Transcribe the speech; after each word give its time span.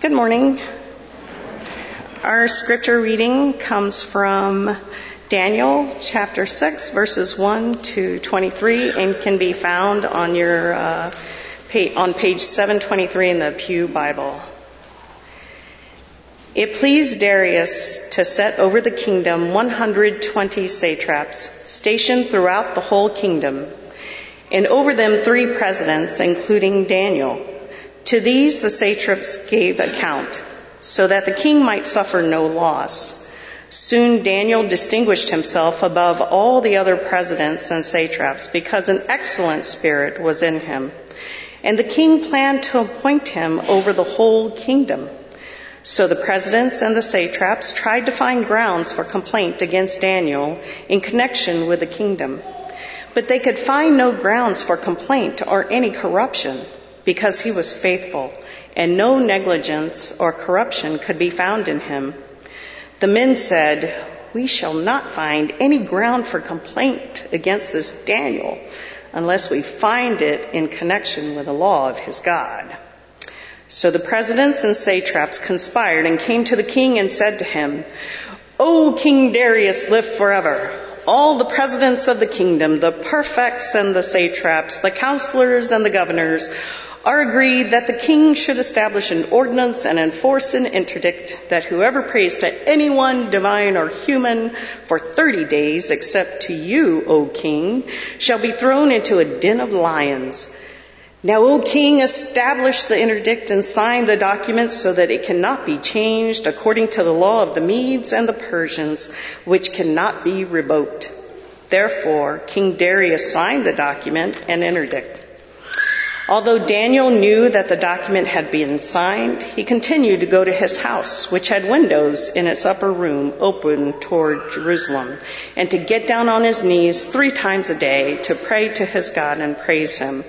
Good 0.00 0.12
morning. 0.12 0.60
Our 2.22 2.46
scripture 2.46 3.00
reading 3.00 3.54
comes 3.54 4.04
from 4.04 4.76
Daniel 5.28 5.92
chapter 6.00 6.46
6 6.46 6.90
verses 6.90 7.36
1 7.36 7.74
to 7.82 8.20
23 8.20 8.92
and 8.92 9.16
can 9.16 9.38
be 9.38 9.52
found 9.52 10.04
on 10.04 10.36
your 10.36 10.72
uh, 10.72 11.10
on 11.96 12.14
page 12.14 12.42
723 12.42 13.30
in 13.30 13.38
the 13.40 13.52
Pew 13.58 13.88
Bible. 13.88 14.40
It 16.54 16.74
pleased 16.74 17.18
Darius 17.18 18.10
to 18.10 18.24
set 18.24 18.60
over 18.60 18.80
the 18.80 18.92
kingdom 18.92 19.52
120 19.52 20.68
satraps 20.68 21.38
stationed 21.68 22.26
throughout 22.26 22.76
the 22.76 22.80
whole 22.80 23.10
kingdom 23.10 23.66
and 24.52 24.68
over 24.68 24.94
them 24.94 25.24
three 25.24 25.56
presidents 25.56 26.20
including 26.20 26.84
Daniel 26.84 27.44
to 28.08 28.20
these 28.20 28.62
the 28.62 28.70
satraps 28.70 29.50
gave 29.50 29.80
account, 29.80 30.42
so 30.80 31.06
that 31.06 31.26
the 31.26 31.32
king 31.32 31.62
might 31.62 31.84
suffer 31.84 32.22
no 32.22 32.46
loss. 32.46 33.28
Soon 33.68 34.22
Daniel 34.22 34.66
distinguished 34.66 35.28
himself 35.28 35.82
above 35.82 36.22
all 36.22 36.62
the 36.62 36.78
other 36.78 36.96
presidents 36.96 37.70
and 37.70 37.84
satraps 37.84 38.46
because 38.46 38.88
an 38.88 39.02
excellent 39.08 39.66
spirit 39.66 40.22
was 40.22 40.42
in 40.42 40.58
him. 40.58 40.90
And 41.62 41.78
the 41.78 41.84
king 41.84 42.24
planned 42.24 42.62
to 42.62 42.80
appoint 42.80 43.28
him 43.28 43.60
over 43.60 43.92
the 43.92 44.04
whole 44.04 44.52
kingdom. 44.52 45.10
So 45.82 46.08
the 46.08 46.16
presidents 46.16 46.80
and 46.80 46.96
the 46.96 47.02
satraps 47.02 47.74
tried 47.74 48.06
to 48.06 48.12
find 48.12 48.46
grounds 48.46 48.90
for 48.90 49.04
complaint 49.04 49.60
against 49.60 50.00
Daniel 50.00 50.58
in 50.88 51.02
connection 51.02 51.66
with 51.66 51.80
the 51.80 51.86
kingdom. 51.86 52.40
But 53.12 53.28
they 53.28 53.38
could 53.38 53.58
find 53.58 53.98
no 53.98 54.12
grounds 54.12 54.62
for 54.62 54.78
complaint 54.78 55.46
or 55.46 55.70
any 55.70 55.90
corruption 55.90 56.58
because 57.08 57.40
he 57.40 57.50
was 57.50 57.72
faithful, 57.72 58.30
and 58.76 58.98
no 58.98 59.18
negligence 59.18 60.20
or 60.20 60.30
corruption 60.30 60.98
could 60.98 61.18
be 61.18 61.30
found 61.30 61.66
in 61.66 61.80
him. 61.80 62.12
The 63.00 63.06
men 63.06 63.34
said, 63.34 63.94
We 64.34 64.46
shall 64.46 64.74
not 64.74 65.10
find 65.10 65.54
any 65.58 65.78
ground 65.78 66.26
for 66.26 66.38
complaint 66.38 67.24
against 67.32 67.72
this 67.72 68.04
Daniel 68.04 68.58
unless 69.14 69.48
we 69.48 69.62
find 69.62 70.20
it 70.20 70.52
in 70.52 70.68
connection 70.68 71.34
with 71.34 71.46
the 71.46 71.54
law 71.54 71.88
of 71.88 71.98
his 71.98 72.20
God. 72.20 72.76
So 73.68 73.90
the 73.90 73.98
presidents 73.98 74.62
and 74.64 74.76
satraps 74.76 75.38
conspired 75.38 76.04
and 76.04 76.18
came 76.18 76.44
to 76.44 76.56
the 76.56 76.62
king 76.62 76.98
and 76.98 77.10
said 77.10 77.38
to 77.38 77.44
him, 77.46 77.86
O 78.60 78.94
King 78.98 79.32
Darius, 79.32 79.88
live 79.88 80.06
forever. 80.06 80.87
All 81.08 81.38
the 81.38 81.46
presidents 81.46 82.06
of 82.06 82.20
the 82.20 82.26
kingdom, 82.26 82.80
the 82.80 82.92
prefects 82.92 83.74
and 83.74 83.96
the 83.96 84.02
satraps, 84.02 84.80
the 84.80 84.90
counselors 84.90 85.70
and 85.72 85.82
the 85.82 85.88
governors, 85.88 86.50
are 87.02 87.22
agreed 87.22 87.70
that 87.70 87.86
the 87.86 87.94
king 87.94 88.34
should 88.34 88.58
establish 88.58 89.10
an 89.10 89.24
ordinance 89.30 89.86
and 89.86 89.98
enforce 89.98 90.52
an 90.52 90.66
interdict 90.66 91.38
that 91.48 91.64
whoever 91.64 92.02
prays 92.02 92.36
to 92.40 92.68
anyone, 92.68 93.30
divine 93.30 93.78
or 93.78 93.88
human, 93.88 94.50
for 94.50 94.98
30 94.98 95.46
days, 95.46 95.90
except 95.90 96.42
to 96.42 96.52
you, 96.52 97.02
O 97.06 97.24
king, 97.24 97.88
shall 98.18 98.38
be 98.38 98.52
thrown 98.52 98.92
into 98.92 99.18
a 99.18 99.24
den 99.24 99.60
of 99.60 99.72
lions. 99.72 100.54
Now, 101.20 101.42
O 101.42 101.58
king, 101.58 101.98
establish 101.98 102.84
the 102.84 103.00
interdict 103.00 103.50
and 103.50 103.64
sign 103.64 104.06
the 104.06 104.16
document 104.16 104.70
so 104.70 104.92
that 104.92 105.10
it 105.10 105.24
cannot 105.24 105.66
be 105.66 105.78
changed 105.78 106.46
according 106.46 106.88
to 106.90 107.02
the 107.02 107.12
law 107.12 107.42
of 107.42 107.56
the 107.56 107.60
Medes 107.60 108.12
and 108.12 108.28
the 108.28 108.32
Persians, 108.32 109.08
which 109.44 109.72
cannot 109.72 110.22
be 110.22 110.44
revoked. 110.44 111.10
Therefore, 111.70 112.38
King 112.46 112.76
Darius 112.76 113.32
signed 113.32 113.66
the 113.66 113.72
document 113.72 114.38
and 114.48 114.62
interdict. 114.62 115.24
Although 116.28 116.64
Daniel 116.64 117.10
knew 117.10 117.48
that 117.48 117.68
the 117.68 117.76
document 117.76 118.28
had 118.28 118.52
been 118.52 118.80
signed, 118.80 119.42
he 119.42 119.64
continued 119.64 120.20
to 120.20 120.26
go 120.26 120.44
to 120.44 120.52
his 120.52 120.78
house, 120.78 121.32
which 121.32 121.48
had 121.48 121.68
windows 121.68 122.28
in 122.28 122.46
its 122.46 122.64
upper 122.64 122.92
room 122.92 123.32
open 123.40 123.98
toward 123.98 124.52
Jerusalem, 124.52 125.16
and 125.56 125.70
to 125.70 125.78
get 125.78 126.06
down 126.06 126.28
on 126.28 126.44
his 126.44 126.62
knees 126.62 127.06
three 127.06 127.32
times 127.32 127.70
a 127.70 127.74
day 127.74 128.18
to 128.24 128.34
pray 128.34 128.68
to 128.68 128.84
his 128.84 129.10
God 129.10 129.38
and 129.38 129.58
praise 129.58 129.96
him, 129.96 130.22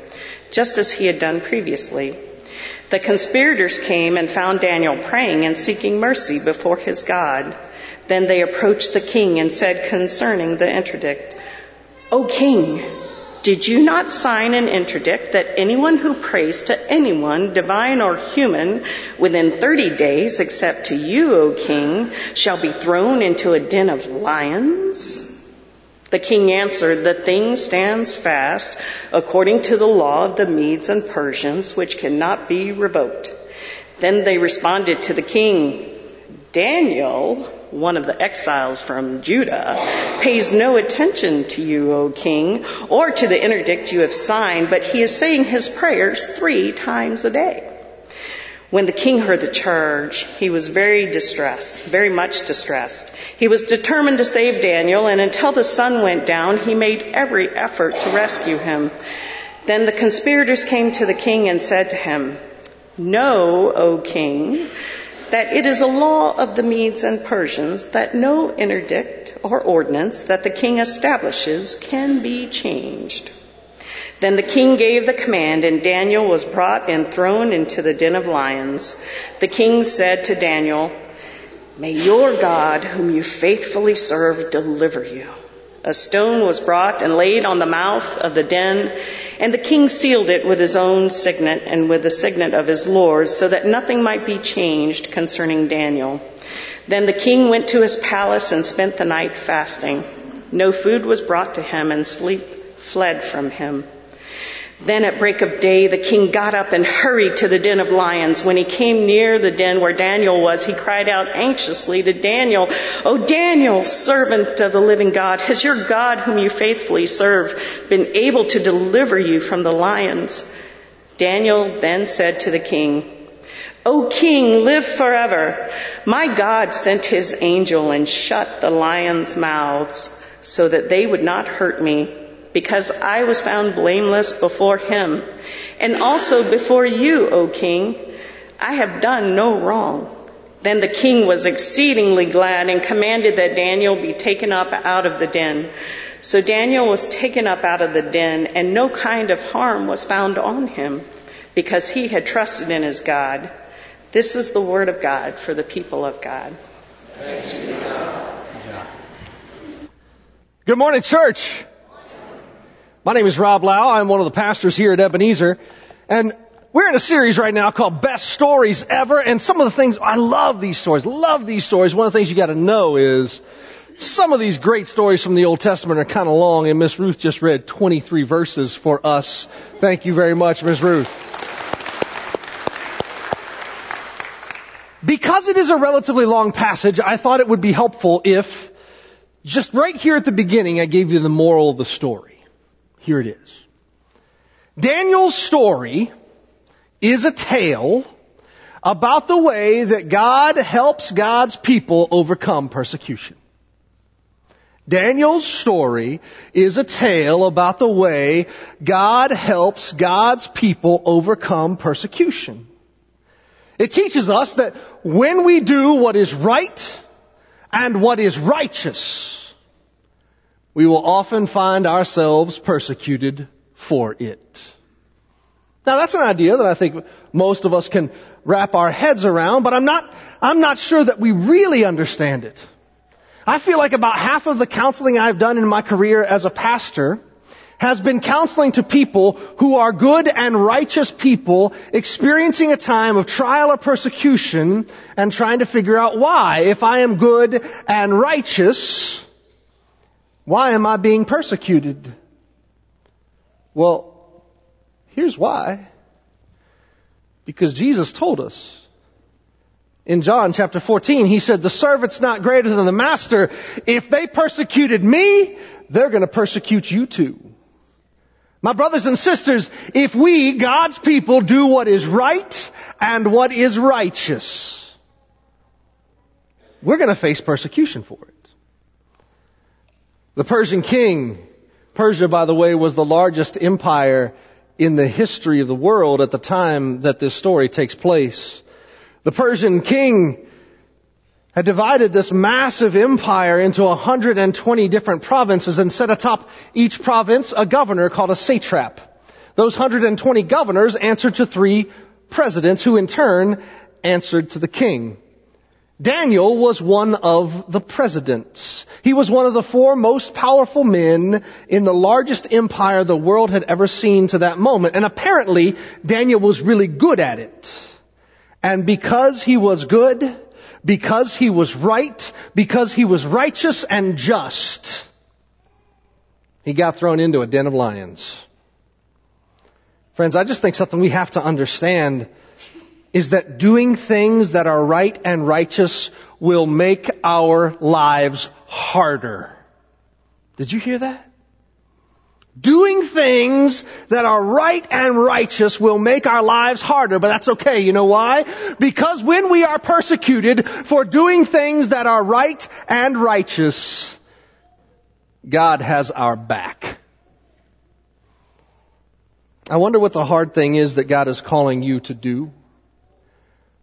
just 0.51 0.77
as 0.77 0.91
he 0.91 1.05
had 1.05 1.19
done 1.19 1.41
previously. 1.41 2.15
The 2.89 2.99
conspirators 2.99 3.79
came 3.79 4.17
and 4.17 4.29
found 4.29 4.59
Daniel 4.59 4.97
praying 4.97 5.45
and 5.45 5.57
seeking 5.57 5.99
mercy 5.99 6.39
before 6.39 6.77
his 6.77 7.03
God. 7.03 7.55
Then 8.07 8.27
they 8.27 8.41
approached 8.41 8.93
the 8.93 9.01
king 9.01 9.39
and 9.39 9.51
said 9.51 9.89
concerning 9.89 10.57
the 10.57 10.69
interdict, 10.69 11.35
O 12.11 12.25
king, 12.25 12.81
did 13.43 13.67
you 13.67 13.83
not 13.83 14.09
sign 14.09 14.53
an 14.55 14.67
interdict 14.67 15.33
that 15.33 15.59
anyone 15.59 15.97
who 15.97 16.13
prays 16.13 16.63
to 16.63 16.91
anyone, 16.91 17.53
divine 17.53 18.01
or 18.01 18.17
human, 18.17 18.83
within 19.17 19.51
30 19.51 19.95
days, 19.95 20.39
except 20.39 20.87
to 20.87 20.95
you, 20.95 21.35
O 21.35 21.53
king, 21.53 22.11
shall 22.33 22.59
be 22.59 22.71
thrown 22.71 23.21
into 23.21 23.53
a 23.53 23.59
den 23.59 23.89
of 23.89 24.07
lions? 24.07 25.28
The 26.09 26.19
king 26.19 26.51
answered, 26.51 27.03
The 27.03 27.13
thing 27.13 27.55
stands 27.55 28.15
fast 28.15 28.77
according 29.11 29.63
to 29.63 29.77
the 29.77 29.87
law 29.87 30.25
of 30.25 30.35
the 30.35 30.47
Medes 30.47 30.89
and 30.89 31.07
Persians, 31.07 31.75
which 31.77 31.97
cannot 31.97 32.49
be 32.49 32.71
revoked. 32.71 33.33
Then 33.99 34.23
they 34.23 34.37
responded 34.37 35.03
to 35.03 35.13
the 35.13 35.21
king, 35.21 35.85
Daniel, 36.51 37.35
one 37.71 37.97
of 37.97 38.05
the 38.07 38.19
exiles 38.19 38.81
from 38.81 39.21
Judah, 39.21 39.75
pays 40.21 40.51
no 40.51 40.77
attention 40.77 41.43
to 41.49 41.61
you, 41.61 41.93
O 41.93 42.09
king, 42.09 42.65
or 42.89 43.11
to 43.11 43.27
the 43.27 43.43
interdict 43.43 43.91
you 43.91 43.99
have 43.99 44.13
signed, 44.13 44.69
but 44.69 44.83
he 44.83 45.01
is 45.03 45.15
saying 45.15 45.43
his 45.43 45.69
prayers 45.69 46.25
three 46.25 46.71
times 46.71 47.25
a 47.25 47.29
day. 47.29 47.78
When 48.71 48.85
the 48.85 48.91
king 48.91 49.17
heard 49.19 49.41
the 49.41 49.47
charge, 49.47 50.27
he 50.37 50.51
was 50.51 50.67
very 50.67 51.07
distressed, 51.07 51.85
very 51.85 52.09
much 52.09 52.45
distressed. 52.45 53.15
He 53.37 53.47
was 53.47 53.63
determined 53.63 54.19
to 54.19 54.23
save 54.23 54.61
Daniel, 54.61 55.07
and 55.07 55.19
until 55.19 55.51
the 55.51 55.63
sun 55.63 56.03
went 56.03 56.27
down, 56.27 56.59
he 56.59 56.75
made 56.75 57.01
every 57.01 57.49
effort 57.49 57.95
to 57.95 58.09
rescue 58.11 58.57
him. 58.57 58.91
Then 59.65 59.87
the 59.87 59.91
conspirators 59.91 60.63
came 60.63 60.91
to 60.93 61.07
the 61.07 61.15
king 61.15 61.49
and 61.49 61.59
said 61.59 61.89
to 61.89 61.95
him, 61.95 62.37
Know, 62.95 63.71
O 63.73 63.97
king, 63.97 64.67
that 65.31 65.53
it 65.53 65.65
is 65.65 65.81
a 65.81 65.87
law 65.87 66.37
of 66.37 66.55
the 66.55 66.63
Medes 66.63 67.03
and 67.03 67.23
Persians 67.23 67.87
that 67.87 68.13
no 68.13 68.53
interdict 68.55 69.35
or 69.41 69.61
ordinance 69.61 70.23
that 70.23 70.43
the 70.43 70.49
king 70.51 70.77
establishes 70.77 71.75
can 71.75 72.21
be 72.21 72.47
changed. 72.47 73.31
Then 74.19 74.35
the 74.35 74.43
king 74.43 74.75
gave 74.75 75.05
the 75.05 75.13
command, 75.13 75.63
and 75.63 75.81
Daniel 75.81 76.27
was 76.27 76.43
brought 76.43 76.89
and 76.89 77.07
thrown 77.07 77.53
into 77.53 77.81
the 77.81 77.93
den 77.93 78.15
of 78.15 78.27
lions. 78.27 79.01
The 79.39 79.47
king 79.47 79.83
said 79.83 80.25
to 80.25 80.35
Daniel, 80.35 80.91
May 81.77 81.91
your 81.91 82.35
God, 82.35 82.83
whom 82.83 83.09
you 83.09 83.23
faithfully 83.23 83.95
serve, 83.95 84.51
deliver 84.51 85.03
you. 85.03 85.27
A 85.85 85.93
stone 85.93 86.45
was 86.45 86.59
brought 86.59 87.01
and 87.01 87.15
laid 87.15 87.45
on 87.45 87.59
the 87.59 87.65
mouth 87.65 88.17
of 88.17 88.35
the 88.35 88.43
den, 88.43 88.91
and 89.39 89.53
the 89.53 89.57
king 89.57 89.87
sealed 89.87 90.29
it 90.29 90.45
with 90.45 90.59
his 90.59 90.75
own 90.75 91.09
signet 91.09 91.63
and 91.65 91.87
with 91.87 92.03
the 92.03 92.09
signet 92.09 92.53
of 92.53 92.67
his 92.67 92.85
lord, 92.85 93.29
so 93.29 93.47
that 93.47 93.65
nothing 93.65 94.03
might 94.03 94.25
be 94.25 94.37
changed 94.37 95.11
concerning 95.11 95.69
Daniel. 95.69 96.21
Then 96.89 97.05
the 97.05 97.13
king 97.13 97.47
went 97.47 97.69
to 97.69 97.81
his 97.81 97.95
palace 97.95 98.51
and 98.51 98.65
spent 98.65 98.97
the 98.97 99.05
night 99.05 99.37
fasting. 99.37 100.03
No 100.51 100.73
food 100.73 101.05
was 101.05 101.21
brought 101.21 101.55
to 101.55 101.61
him, 101.61 101.93
and 101.93 102.05
sleep 102.05 102.41
fled 102.41 103.23
from 103.23 103.49
him. 103.49 103.85
Then 104.81 105.03
at 105.03 105.19
break 105.19 105.41
of 105.41 105.59
day, 105.59 105.87
the 105.87 105.97
king 105.97 106.31
got 106.31 106.53
up 106.53 106.71
and 106.71 106.85
hurried 106.85 107.37
to 107.37 107.49
the 107.49 107.59
den 107.59 107.81
of 107.81 107.91
lions. 107.91 108.45
When 108.45 108.55
he 108.55 108.63
came 108.63 109.05
near 109.05 109.37
the 109.37 109.51
den 109.51 109.81
where 109.81 109.91
Daniel 109.91 110.41
was, 110.41 110.65
he 110.65 110.73
cried 110.73 111.09
out 111.09 111.27
anxiously 111.35 112.01
to 112.01 112.13
Daniel, 112.13 112.69
O 113.03 113.17
Daniel, 113.25 113.83
servant 113.83 114.61
of 114.61 114.71
the 114.71 114.79
living 114.79 115.11
God, 115.11 115.41
has 115.41 115.65
your 115.65 115.83
God 115.83 116.19
whom 116.19 116.37
you 116.37 116.49
faithfully 116.49 117.07
serve 117.07 117.87
been 117.89 118.15
able 118.15 118.45
to 118.45 118.63
deliver 118.63 119.19
you 119.19 119.41
from 119.41 119.63
the 119.63 119.71
lions? 119.71 120.49
Daniel 121.17 121.81
then 121.81 122.07
said 122.07 122.39
to 122.41 122.51
the 122.51 122.59
king, 122.59 123.03
O 123.85 124.07
king, 124.09 124.63
live 124.63 124.85
forever. 124.85 125.69
My 126.05 126.33
God 126.33 126.73
sent 126.73 127.05
his 127.05 127.37
angel 127.41 127.91
and 127.91 128.07
shut 128.07 128.61
the 128.61 128.69
lions' 128.69 129.35
mouths 129.35 130.09
so 130.41 130.69
that 130.69 130.87
they 130.87 131.05
would 131.05 131.23
not 131.23 131.49
hurt 131.49 131.81
me 131.81 132.28
because 132.53 132.91
I 132.91 133.23
was 133.23 133.39
found 133.41 133.75
blameless 133.75 134.39
before 134.39 134.77
him 134.77 135.23
and 135.79 136.01
also 136.01 136.49
before 136.49 136.85
you, 136.85 137.29
O 137.29 137.47
king. 137.47 137.95
I 138.59 138.73
have 138.73 139.01
done 139.01 139.35
no 139.35 139.59
wrong. 139.59 140.15
Then 140.61 140.81
the 140.81 140.89
king 140.89 141.25
was 141.25 141.45
exceedingly 141.45 142.25
glad 142.25 142.69
and 142.69 142.83
commanded 142.83 143.37
that 143.37 143.55
Daniel 143.55 143.95
be 143.95 144.13
taken 144.13 144.51
up 144.51 144.73
out 144.73 145.05
of 145.05 145.19
the 145.19 145.27
den. 145.27 145.69
So 146.21 146.41
Daniel 146.41 146.89
was 146.89 147.07
taken 147.07 147.47
up 147.47 147.63
out 147.63 147.81
of 147.81 147.93
the 147.93 148.01
den 148.01 148.47
and 148.47 148.73
no 148.73 148.89
kind 148.89 149.31
of 149.31 149.41
harm 149.41 149.87
was 149.87 150.03
found 150.03 150.37
on 150.37 150.67
him 150.67 151.01
because 151.55 151.87
he 151.87 152.09
had 152.09 152.25
trusted 152.25 152.69
in 152.69 152.83
his 152.83 152.99
God. 152.99 153.49
This 154.11 154.35
is 154.35 154.51
the 154.51 154.61
word 154.61 154.89
of 154.89 155.01
God 155.01 155.35
for 155.35 155.53
the 155.53 155.63
people 155.63 156.03
of 156.03 156.21
God. 156.21 156.53
Good 160.65 160.77
morning, 160.77 161.01
church. 161.01 161.65
My 163.09 163.15
name 163.15 163.25
is 163.25 163.39
Rob 163.39 163.63
Lau. 163.63 163.89
I'm 163.89 164.07
one 164.07 164.19
of 164.19 164.25
the 164.25 164.39
pastors 164.39 164.77
here 164.77 164.93
at 164.93 164.99
Ebenezer. 164.99 165.57
And 166.09 166.35
we're 166.71 166.89
in 166.89 166.93
a 166.93 166.99
series 166.99 167.39
right 167.39 167.51
now 167.51 167.71
called 167.71 168.01
Best 168.01 168.27
Stories 168.29 168.85
Ever, 168.87 169.19
and 169.19 169.41
some 169.41 169.59
of 169.59 169.65
the 169.65 169.71
things, 169.71 169.97
I 169.97 170.13
love 170.13 170.61
these 170.61 170.77
stories, 170.77 171.07
love 171.07 171.47
these 171.47 171.65
stories. 171.65 171.95
One 171.95 172.05
of 172.05 172.13
the 172.13 172.19
things 172.19 172.29
you 172.29 172.35
gotta 172.35 172.53
know 172.53 172.97
is, 172.97 173.41
some 173.97 174.31
of 174.31 174.39
these 174.39 174.59
great 174.59 174.87
stories 174.87 175.23
from 175.23 175.33
the 175.33 175.45
Old 175.45 175.59
Testament 175.59 175.99
are 175.99 176.05
kind 176.05 176.29
of 176.29 176.35
long, 176.35 176.67
and 176.67 176.77
Miss 176.77 176.99
Ruth 176.99 177.17
just 177.17 177.41
read 177.41 177.65
23 177.65 178.21
verses 178.21 178.75
for 178.75 179.03
us. 179.03 179.45
Thank 179.77 180.05
you 180.05 180.13
very 180.13 180.35
much, 180.35 180.63
Miss 180.63 180.79
Ruth. 180.79 181.09
Because 185.03 185.47
it 185.47 185.57
is 185.57 185.71
a 185.71 185.77
relatively 185.77 186.27
long 186.27 186.51
passage, 186.51 186.99
I 186.99 187.17
thought 187.17 187.39
it 187.39 187.47
would 187.47 187.61
be 187.61 187.71
helpful 187.71 188.21
if, 188.23 188.69
just 189.43 189.73
right 189.73 189.95
here 189.95 190.15
at 190.15 190.25
the 190.25 190.31
beginning, 190.31 190.79
I 190.79 190.85
gave 190.85 191.11
you 191.11 191.17
the 191.17 191.27
moral 191.27 191.71
of 191.71 191.77
the 191.77 191.85
story. 191.85 192.38
Here 192.99 193.19
it 193.19 193.27
is. 193.27 193.65
Daniel's 194.77 195.35
story 195.35 196.11
is 197.01 197.25
a 197.25 197.31
tale 197.31 198.05
about 198.83 199.27
the 199.27 199.37
way 199.37 199.83
that 199.83 200.09
God 200.09 200.57
helps 200.57 201.11
God's 201.11 201.55
people 201.55 202.07
overcome 202.11 202.69
persecution. 202.69 203.35
Daniel's 204.87 205.45
story 205.45 206.19
is 206.53 206.77
a 206.77 206.83
tale 206.83 207.45
about 207.45 207.77
the 207.77 207.87
way 207.87 208.47
God 208.83 209.31
helps 209.31 209.91
God's 209.91 210.47
people 210.47 211.01
overcome 211.05 211.77
persecution. 211.77 212.67
It 213.77 213.91
teaches 213.91 214.29
us 214.29 214.53
that 214.53 214.75
when 215.03 215.43
we 215.45 215.59
do 215.59 215.93
what 215.93 216.15
is 216.15 216.33
right 216.33 217.03
and 217.71 218.01
what 218.01 218.19
is 218.19 218.39
righteous, 218.39 219.48
we 220.73 220.85
will 220.85 221.05
often 221.05 221.47
find 221.47 221.87
ourselves 221.87 222.59
persecuted 222.59 223.47
for 223.73 224.15
it. 224.19 224.71
Now 225.85 225.97
that's 225.97 226.13
an 226.13 226.21
idea 226.21 226.57
that 226.57 226.65
I 226.65 226.73
think 226.73 227.05
most 227.33 227.65
of 227.65 227.73
us 227.73 227.89
can 227.89 228.11
wrap 228.45 228.75
our 228.75 228.91
heads 228.91 229.25
around, 229.25 229.63
but 229.63 229.73
I'm 229.73 229.85
not, 229.85 230.13
I'm 230.41 230.59
not 230.59 230.77
sure 230.77 231.03
that 231.03 231.19
we 231.19 231.31
really 231.31 231.85
understand 231.85 232.45
it. 232.45 232.67
I 233.47 233.57
feel 233.57 233.77
like 233.77 233.93
about 233.93 234.15
half 234.15 234.45
of 234.45 234.59
the 234.59 234.67
counseling 234.67 235.17
I've 235.17 235.39
done 235.39 235.57
in 235.57 235.67
my 235.67 235.81
career 235.81 236.23
as 236.23 236.45
a 236.45 236.49
pastor 236.49 237.19
has 237.79 237.99
been 238.01 238.19
counseling 238.19 238.73
to 238.73 238.83
people 238.83 239.33
who 239.57 239.77
are 239.77 239.93
good 239.93 240.27
and 240.27 240.53
righteous 240.63 241.11
people 241.11 241.73
experiencing 241.93 242.73
a 242.73 242.77
time 242.77 243.15
of 243.17 243.25
trial 243.25 243.71
or 243.71 243.77
persecution 243.77 244.85
and 245.15 245.31
trying 245.31 245.59
to 245.59 245.65
figure 245.65 245.97
out 245.97 246.19
why. 246.19 246.59
If 246.59 246.83
I 246.83 246.99
am 246.99 247.15
good 247.15 247.65
and 247.87 248.19
righteous, 248.19 249.25
why 250.49 250.71
am 250.71 250.85
I 250.85 250.97
being 250.97 251.25
persecuted? 251.25 252.13
Well, 253.73 254.09
Here's 255.19 255.37
why. 255.37 255.87
Because 257.43 257.73
Jesus 257.73 258.13
told 258.13 258.39
us. 258.39 258.75
In 260.05 260.21
John 260.21 260.53
chapter 260.53 260.79
14, 260.79 261.25
he 261.25 261.39
said, 261.39 261.61
the 261.61 261.69
servant's 261.69 262.21
not 262.21 262.41
greater 262.41 262.69
than 262.69 262.85
the 262.85 262.93
master. 262.93 263.51
If 263.85 264.09
they 264.09 264.27
persecuted 264.27 265.03
me, 265.03 265.57
they're 265.89 266.09
gonna 266.09 266.25
persecute 266.27 266.89
you 266.89 267.05
too. 267.05 267.37
My 268.61 268.71
brothers 268.71 269.07
and 269.07 269.17
sisters, 269.17 269.69
if 269.93 270.15
we, 270.15 270.53
God's 270.53 270.99
people, 270.99 271.41
do 271.41 271.65
what 271.65 271.89
is 271.89 272.05
right 272.05 272.71
and 273.01 273.31
what 273.31 273.51
is 273.51 273.77
righteous, 273.77 274.97
we're 276.81 276.97
gonna 276.97 277.13
face 277.13 277.41
persecution 277.41 278.03
for 278.03 278.19
it. 278.25 278.38
The 280.39 280.45
Persian 280.45 280.83
king, 280.83 281.37
Persia, 281.93 282.29
by 282.29 282.45
the 282.45 282.55
way, 282.55 282.73
was 282.73 282.95
the 282.95 283.03
largest 283.03 283.61
empire 283.61 284.33
in 284.77 284.95
the 284.95 285.05
history 285.05 285.59
of 285.59 285.67
the 285.67 285.75
world 285.75 286.21
at 286.21 286.31
the 286.31 286.37
time 286.37 287.01
that 287.01 287.19
this 287.19 287.33
story 287.33 287.67
takes 287.67 287.93
place. 287.93 288.63
The 289.23 289.33
Persian 289.33 289.81
king 289.81 290.47
had 291.51 291.65
divided 291.65 292.13
this 292.13 292.31
massive 292.31 292.95
empire 292.95 293.59
into 293.59 293.83
120 293.83 294.87
different 294.87 295.23
provinces 295.23 295.77
and 295.77 295.91
set 295.91 296.09
atop 296.09 296.49
each 296.73 297.01
province 297.01 297.53
a 297.53 297.65
governor 297.65 298.09
called 298.09 298.31
a 298.31 298.35
satrap. 298.37 299.01
Those 299.55 299.77
120 299.77 300.43
governors 300.43 300.95
answered 300.95 301.35
to 301.35 301.45
three 301.45 301.91
presidents 302.29 302.81
who 302.81 302.95
in 302.95 303.07
turn 303.07 303.61
answered 304.05 304.51
to 304.51 304.59
the 304.59 304.69
king. 304.69 305.17
Daniel 306.01 306.55
was 306.55 306.81
one 306.81 307.13
of 307.13 307.69
the 307.69 307.81
presidents. 307.81 308.85
He 309.03 309.13
was 309.13 309.31
one 309.31 309.45
of 309.45 309.53
the 309.53 309.63
four 309.63 309.95
most 309.95 310.33
powerful 310.33 310.83
men 310.83 311.43
in 311.67 311.83
the 311.83 311.93
largest 311.93 312.51
empire 312.51 313.03
the 313.03 313.15
world 313.15 313.49
had 313.49 313.63
ever 313.63 313.87
seen 313.87 314.27
to 314.27 314.39
that 314.39 314.59
moment. 314.59 314.95
And 314.95 315.05
apparently, 315.05 315.75
Daniel 316.05 316.39
was 316.39 316.61
really 316.61 316.87
good 316.87 317.19
at 317.19 317.39
it. 317.39 317.99
And 318.61 318.85
because 318.85 319.41
he 319.41 319.57
was 319.57 319.85
good, 319.85 320.35
because 320.83 321.35
he 321.35 321.49
was 321.49 321.75
right, 321.75 322.31
because 322.55 322.93
he 322.93 323.05
was 323.05 323.25
righteous 323.25 323.83
and 323.83 324.17
just, 324.17 325.07
he 326.63 326.73
got 326.73 326.97
thrown 326.97 327.19
into 327.19 327.41
a 327.41 327.47
den 327.47 327.67
of 327.67 327.73
lions. 327.73 328.45
Friends, 330.13 330.35
I 330.35 330.43
just 330.43 330.61
think 330.61 330.75
something 330.75 330.99
we 330.99 331.09
have 331.09 331.31
to 331.31 331.43
understand 331.43 332.27
is 333.13 333.31
that 333.31 333.57
doing 333.57 333.95
things 333.95 334.51
that 334.51 334.67
are 334.67 334.83
right 334.83 335.17
and 335.23 335.47
righteous 335.47 336.11
will 336.39 336.65
make 336.65 337.09
our 337.23 337.75
lives 337.79 338.49
harder. 338.69 339.55
Did 340.55 340.71
you 340.71 340.79
hear 340.79 340.99
that? 340.99 341.25
Doing 342.59 343.03
things 343.03 343.85
that 344.09 344.25
are 344.25 344.43
right 344.43 344.85
and 344.91 345.17
righteous 345.17 345.79
will 345.79 345.97
make 345.97 346.27
our 346.27 346.43
lives 346.43 346.81
harder, 346.81 347.17
but 347.19 347.29
that's 347.29 347.47
okay. 347.49 347.81
You 347.81 347.93
know 347.93 348.05
why? 348.05 348.45
Because 348.79 349.23
when 349.23 349.49
we 349.49 349.63
are 349.63 349.79
persecuted 349.79 350.69
for 350.69 351.05
doing 351.05 351.45
things 351.45 351.89
that 351.89 352.05
are 352.05 352.23
right 352.23 352.67
and 352.87 353.17
righteous, 353.17 354.17
God 355.47 355.81
has 355.81 356.11
our 356.11 356.35
back. 356.35 356.97
I 359.69 359.77
wonder 359.77 359.99
what 359.99 360.13
the 360.13 360.25
hard 360.25 360.53
thing 360.53 360.75
is 360.75 360.95
that 360.95 361.05
God 361.05 361.27
is 361.27 361.41
calling 361.41 361.81
you 361.81 362.01
to 362.01 362.13
do. 362.13 362.51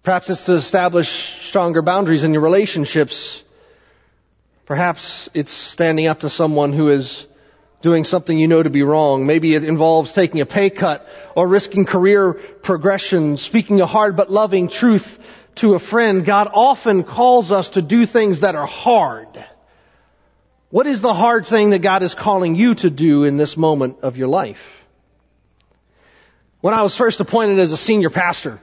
Perhaps 0.02 0.30
it's 0.30 0.46
to 0.46 0.54
establish 0.54 1.08
stronger 1.46 1.82
boundaries 1.82 2.24
in 2.24 2.32
your 2.32 2.42
relationships. 2.42 3.42
Perhaps 4.66 5.30
it's 5.32 5.52
standing 5.52 6.08
up 6.08 6.20
to 6.20 6.28
someone 6.28 6.72
who 6.72 6.88
is 6.88 7.24
doing 7.82 8.04
something 8.04 8.36
you 8.36 8.48
know 8.48 8.60
to 8.60 8.68
be 8.68 8.82
wrong. 8.82 9.24
Maybe 9.24 9.54
it 9.54 9.62
involves 9.62 10.12
taking 10.12 10.40
a 10.40 10.46
pay 10.46 10.70
cut 10.70 11.08
or 11.36 11.46
risking 11.46 11.86
career 11.86 12.32
progression, 12.32 13.36
speaking 13.36 13.80
a 13.80 13.86
hard 13.86 14.16
but 14.16 14.28
loving 14.28 14.68
truth 14.68 15.20
to 15.56 15.74
a 15.74 15.78
friend. 15.78 16.24
God 16.24 16.48
often 16.52 17.04
calls 17.04 17.52
us 17.52 17.70
to 17.70 17.82
do 17.82 18.06
things 18.06 18.40
that 18.40 18.56
are 18.56 18.66
hard. 18.66 19.28
What 20.70 20.88
is 20.88 21.00
the 21.00 21.14
hard 21.14 21.46
thing 21.46 21.70
that 21.70 21.78
God 21.78 22.02
is 22.02 22.16
calling 22.16 22.56
you 22.56 22.74
to 22.74 22.90
do 22.90 23.22
in 23.22 23.36
this 23.36 23.56
moment 23.56 23.98
of 24.02 24.16
your 24.16 24.26
life? 24.26 24.84
When 26.60 26.74
I 26.74 26.82
was 26.82 26.96
first 26.96 27.20
appointed 27.20 27.60
as 27.60 27.70
a 27.70 27.76
senior 27.76 28.10
pastor, 28.10 28.58